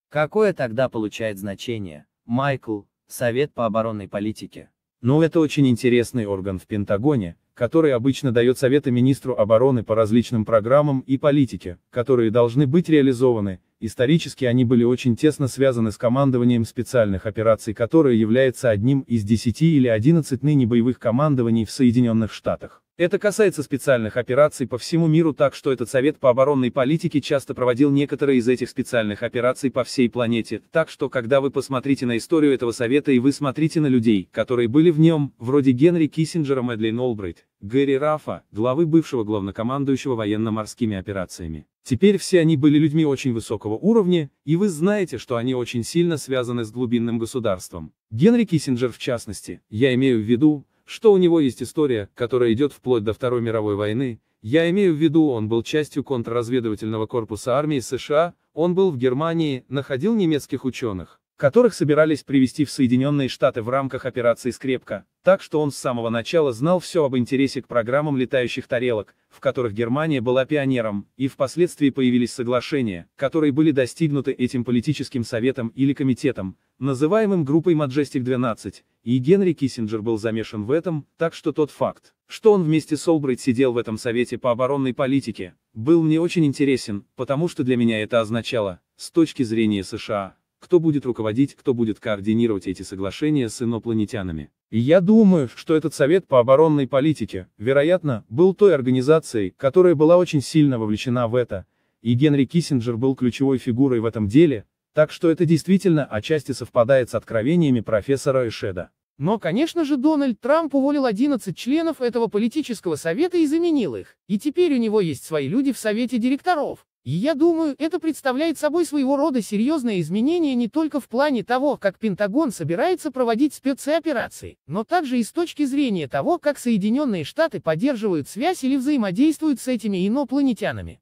Какое 0.09 0.53
тогда 0.53 0.89
получает 0.89 1.39
значение, 1.39 2.05
Майкл, 2.25 2.81
Совет 3.07 3.51
по 3.55 3.65
оборонной 3.65 4.07
политике? 4.07 4.69
Ну 5.01 5.23
это 5.23 5.39
очень 5.39 5.67
интересный 5.67 6.27
орган 6.27 6.59
в 6.59 6.67
Пентагоне, 6.67 7.35
который 7.57 7.91
обычно 7.93 8.31
дает 8.31 8.59
советы 8.59 8.91
министру 8.91 9.35
обороны 9.35 9.83
по 9.83 9.95
различным 9.95 10.45
программам 10.45 10.99
и 10.99 11.17
политике, 11.17 11.79
которые 11.89 12.29
должны 12.29 12.67
быть 12.67 12.87
реализованы, 12.87 13.61
исторически 13.79 14.45
они 14.45 14.63
были 14.63 14.83
очень 14.83 15.15
тесно 15.15 15.47
связаны 15.47 15.91
с 15.91 15.97
командованием 15.97 16.65
специальных 16.65 17.25
операций, 17.25 17.73
которое 17.73 18.13
является 18.13 18.69
одним 18.69 18.99
из 19.01 19.23
10 19.23 19.63
или 19.63 19.87
11 19.87 20.43
ныне 20.43 20.67
боевых 20.67 20.99
командований 20.99 21.65
в 21.65 21.71
Соединенных 21.71 22.31
Штатах. 22.31 22.83
Это 22.97 23.19
касается 23.19 23.61
специальных 23.61 24.17
операций 24.17 24.65
по 24.65 24.79
всему 24.79 25.05
миру 25.05 25.31
так 25.31 25.53
что 25.53 25.71
этот 25.71 25.87
Совет 25.87 26.17
по 26.17 26.31
оборонной 26.31 26.71
политике 26.71 27.21
часто 27.21 27.53
проводил 27.53 27.91
некоторые 27.91 28.39
из 28.39 28.47
этих 28.47 28.71
специальных 28.71 29.21
операций 29.21 29.69
по 29.69 29.83
всей 29.83 30.09
планете, 30.09 30.63
так 30.71 30.89
что 30.89 31.07
когда 31.07 31.39
вы 31.39 31.51
посмотрите 31.51 32.07
на 32.07 32.17
историю 32.17 32.55
этого 32.55 32.71
Совета 32.71 33.11
и 33.11 33.19
вы 33.19 33.33
смотрите 33.33 33.81
на 33.81 33.85
людей, 33.85 34.27
которые 34.31 34.67
были 34.67 34.89
в 34.89 34.99
нем, 34.99 35.31
вроде 35.37 35.73
Генри 35.73 36.07
Киссинджера 36.07 36.63
Мэдлин 36.63 36.99
Олбрайт, 36.99 37.45
Гэри 37.61 37.99
Рафа, 37.99 38.41
главы 38.51 38.87
бывшего 38.87 39.23
главнокомандующего 39.23 40.15
военно-морскими 40.15 40.97
операциями. 40.97 41.67
Теперь 41.83 42.17
все 42.17 42.39
они 42.39 42.57
были 42.57 42.79
людьми 42.79 43.05
очень 43.05 43.31
высокого 43.31 43.75
уровня, 43.75 44.31
и 44.43 44.55
вы 44.55 44.69
знаете, 44.69 45.19
что 45.19 45.35
они 45.35 45.53
очень 45.53 45.83
сильно 45.83 46.17
связаны 46.17 46.65
с 46.65 46.71
глубинным 46.71 47.19
государством. 47.19 47.93
Генри 48.09 48.45
Киссинджер 48.45 48.91
в 48.91 48.97
частности, 48.97 49.61
я 49.69 49.93
имею 49.93 50.17
в 50.17 50.23
виду, 50.23 50.65
что 50.87 51.11
у 51.11 51.17
него 51.17 51.41
есть 51.41 51.61
история, 51.61 52.09
которая 52.15 52.53
идет 52.53 52.71
вплоть 52.71 53.03
до 53.03 53.13
Второй 53.13 53.41
мировой 53.41 53.75
войны, 53.75 54.21
я 54.41 54.69
имею 54.69 54.93
в 54.93 54.97
виду, 54.97 55.27
он 55.27 55.49
был 55.49 55.61
частью 55.61 56.03
контрразведывательного 56.03 57.07
корпуса 57.07 57.57
армии 57.57 57.79
США, 57.79 58.35
он 58.53 58.73
был 58.73 58.91
в 58.91 58.97
Германии, 58.97 59.65
находил 59.67 60.15
немецких 60.15 60.63
ученых, 60.63 61.19
которых 61.35 61.73
собирались 61.73 62.23
привести 62.23 62.63
в 62.63 62.71
Соединенные 62.71 63.27
Штаты 63.27 63.61
в 63.61 63.69
рамках 63.69 64.05
операции 64.05 64.51
«Скрепка», 64.51 65.03
Так 65.27 65.41
что 65.41 65.59
он 65.59 65.71
с 65.71 65.75
самого 65.75 66.09
начала 66.09 66.53
знал 66.53 66.79
все 66.79 67.03
об 67.03 67.17
интересе 67.17 67.61
к 67.61 67.67
программам 67.67 68.15
летающих 68.15 68.65
тарелок, 68.65 69.13
в 69.27 69.41
которых 69.41 69.73
Германия 69.73 70.21
была 70.21 70.45
пионером, 70.45 71.05
и 71.17 71.27
впоследствии 71.27 71.89
появились 71.89 72.31
соглашения, 72.31 73.09
которые 73.17 73.51
были 73.51 73.71
достигнуты 73.71 74.31
этим 74.31 74.63
политическим 74.63 75.25
советом 75.25 75.67
или 75.75 75.91
комитетом, 75.91 76.55
называемым 76.79 77.43
группой 77.43 77.73
Majestic-12, 77.73 78.83
и 79.03 79.17
Генри 79.17 79.51
Киссинджер 79.51 80.01
был 80.01 80.17
замешан 80.17 80.63
в 80.63 80.71
этом, 80.71 81.05
так 81.17 81.33
что 81.33 81.51
тот 81.51 81.71
факт, 81.71 82.13
что 82.25 82.53
он 82.53 82.63
вместе 82.63 82.95
с 82.95 83.05
Олбрайт 83.05 83.41
сидел 83.41 83.73
в 83.73 83.77
этом 83.77 83.97
совете 83.97 84.37
по 84.37 84.51
оборонной 84.51 84.93
политике, 84.93 85.55
был 85.73 86.03
мне 86.03 86.21
очень 86.21 86.45
интересен, 86.45 87.03
потому 87.17 87.49
что 87.49 87.65
для 87.65 87.75
меня 87.75 88.01
это 88.01 88.21
означало, 88.21 88.79
с 88.95 89.11
точки 89.11 89.43
зрения 89.43 89.83
США, 89.83 90.36
кто 90.59 90.79
будет 90.79 91.05
руководить, 91.05 91.55
кто 91.55 91.73
будет 91.73 91.99
координировать 91.99 92.67
эти 92.67 92.81
соглашения 92.81 93.49
с 93.49 93.61
инопланетянами. 93.61 94.49
И 94.69 94.79
я 94.79 95.01
думаю, 95.01 95.49
что 95.53 95.75
этот 95.75 95.93
Совет 95.93 96.27
по 96.27 96.39
оборонной 96.39 96.87
политике, 96.87 97.47
вероятно, 97.57 98.25
был 98.29 98.53
той 98.53 98.75
организацией, 98.75 99.53
которая 99.55 99.95
была 99.95 100.17
очень 100.17 100.41
сильно 100.41 100.77
вовлечена 100.77 101.27
в 101.27 101.35
это, 101.35 101.65
и 102.01 102.13
Генри 102.13 102.45
Киссинджер 102.45 102.97
был 102.97 103.15
ключевой 103.15 103.57
фигурой 103.57 103.99
в 103.99 104.05
этом 104.05 104.27
деле, 104.27 104.65
так 104.93 105.11
что 105.11 105.29
это 105.29 105.45
действительно 105.45 106.05
отчасти 106.05 106.51
совпадает 106.51 107.09
с 107.09 107.15
откровениями 107.15 107.81
профессора 107.81 108.47
Эшеда. 108.47 108.89
Но, 109.17 109.39
конечно 109.39 109.83
же, 109.83 109.97
Дональд 109.97 110.39
Трамп 110.39 110.75
уволил 110.75 111.05
11 111.05 111.57
членов 111.57 112.01
этого 112.01 112.27
политического 112.27 112.95
совета 112.95 113.37
и 113.37 113.47
заменил 113.47 113.95
их, 113.95 114.15
и 114.27 114.37
теперь 114.37 114.73
у 114.75 114.77
него 114.77 115.01
есть 115.01 115.23
свои 115.23 115.47
люди 115.47 115.71
в 115.71 115.77
совете 115.77 116.19
директоров. 116.19 116.85
И 117.07 117.11
я 117.11 117.35
думаю, 117.35 117.73
это 117.79 118.01
представляет 118.01 118.57
собой 118.57 118.85
своего 118.85 119.15
рода 119.15 119.41
серьезное 119.41 120.01
изменение 120.01 120.55
не 120.55 120.67
только 120.67 120.99
в 120.99 121.07
плане 121.07 121.41
того, 121.41 121.77
как 121.77 121.97
Пентагон 121.97 122.51
собирается 122.51 123.11
проводить 123.11 123.53
спецоперации, 123.53 124.57
но 124.67 124.83
также 124.83 125.17
и 125.17 125.23
с 125.23 125.31
точки 125.31 125.63
зрения 125.63 126.09
того, 126.09 126.37
как 126.37 126.59
Соединенные 126.59 127.23
Штаты 127.23 127.61
поддерживают 127.61 128.27
связь 128.27 128.61
или 128.65 128.75
взаимодействуют 128.75 129.61
с 129.61 129.69
этими 129.69 130.05
инопланетянами. 130.05 130.99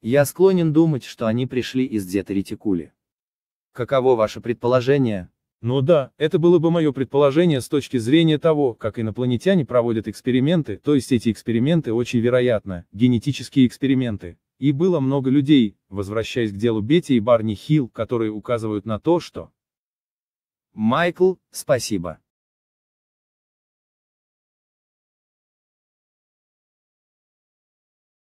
Я 0.00 0.24
склонен 0.24 0.72
думать, 0.72 1.04
что 1.04 1.26
они 1.26 1.46
пришли 1.46 1.84
из 1.84 2.06
Дзета-Ретикули. 2.06 2.94
Каково 3.72 4.16
ваше 4.16 4.40
предположение? 4.40 5.28
Ну 5.60 5.82
да, 5.82 6.10
это 6.16 6.38
было 6.38 6.58
бы 6.58 6.70
мое 6.70 6.90
предположение 6.92 7.60
с 7.60 7.68
точки 7.68 7.98
зрения 7.98 8.38
того, 8.38 8.72
как 8.72 8.98
инопланетяне 8.98 9.66
проводят 9.66 10.08
эксперименты, 10.08 10.78
то 10.78 10.94
есть 10.94 11.12
эти 11.12 11.30
эксперименты 11.30 11.92
очень 11.92 12.20
вероятно, 12.20 12.86
генетические 12.92 13.66
эксперименты. 13.66 14.38
И 14.60 14.72
было 14.72 15.00
много 15.00 15.30
людей, 15.30 15.78
возвращаясь 15.88 16.52
к 16.52 16.56
делу 16.56 16.82
Бетти 16.82 17.16
и 17.16 17.20
Барни 17.20 17.54
Хилл, 17.54 17.88
которые 17.88 18.30
указывают 18.30 18.84
на 18.84 19.00
то, 19.00 19.18
что... 19.18 19.50
Майкл, 20.74 21.36
спасибо. 21.50 22.20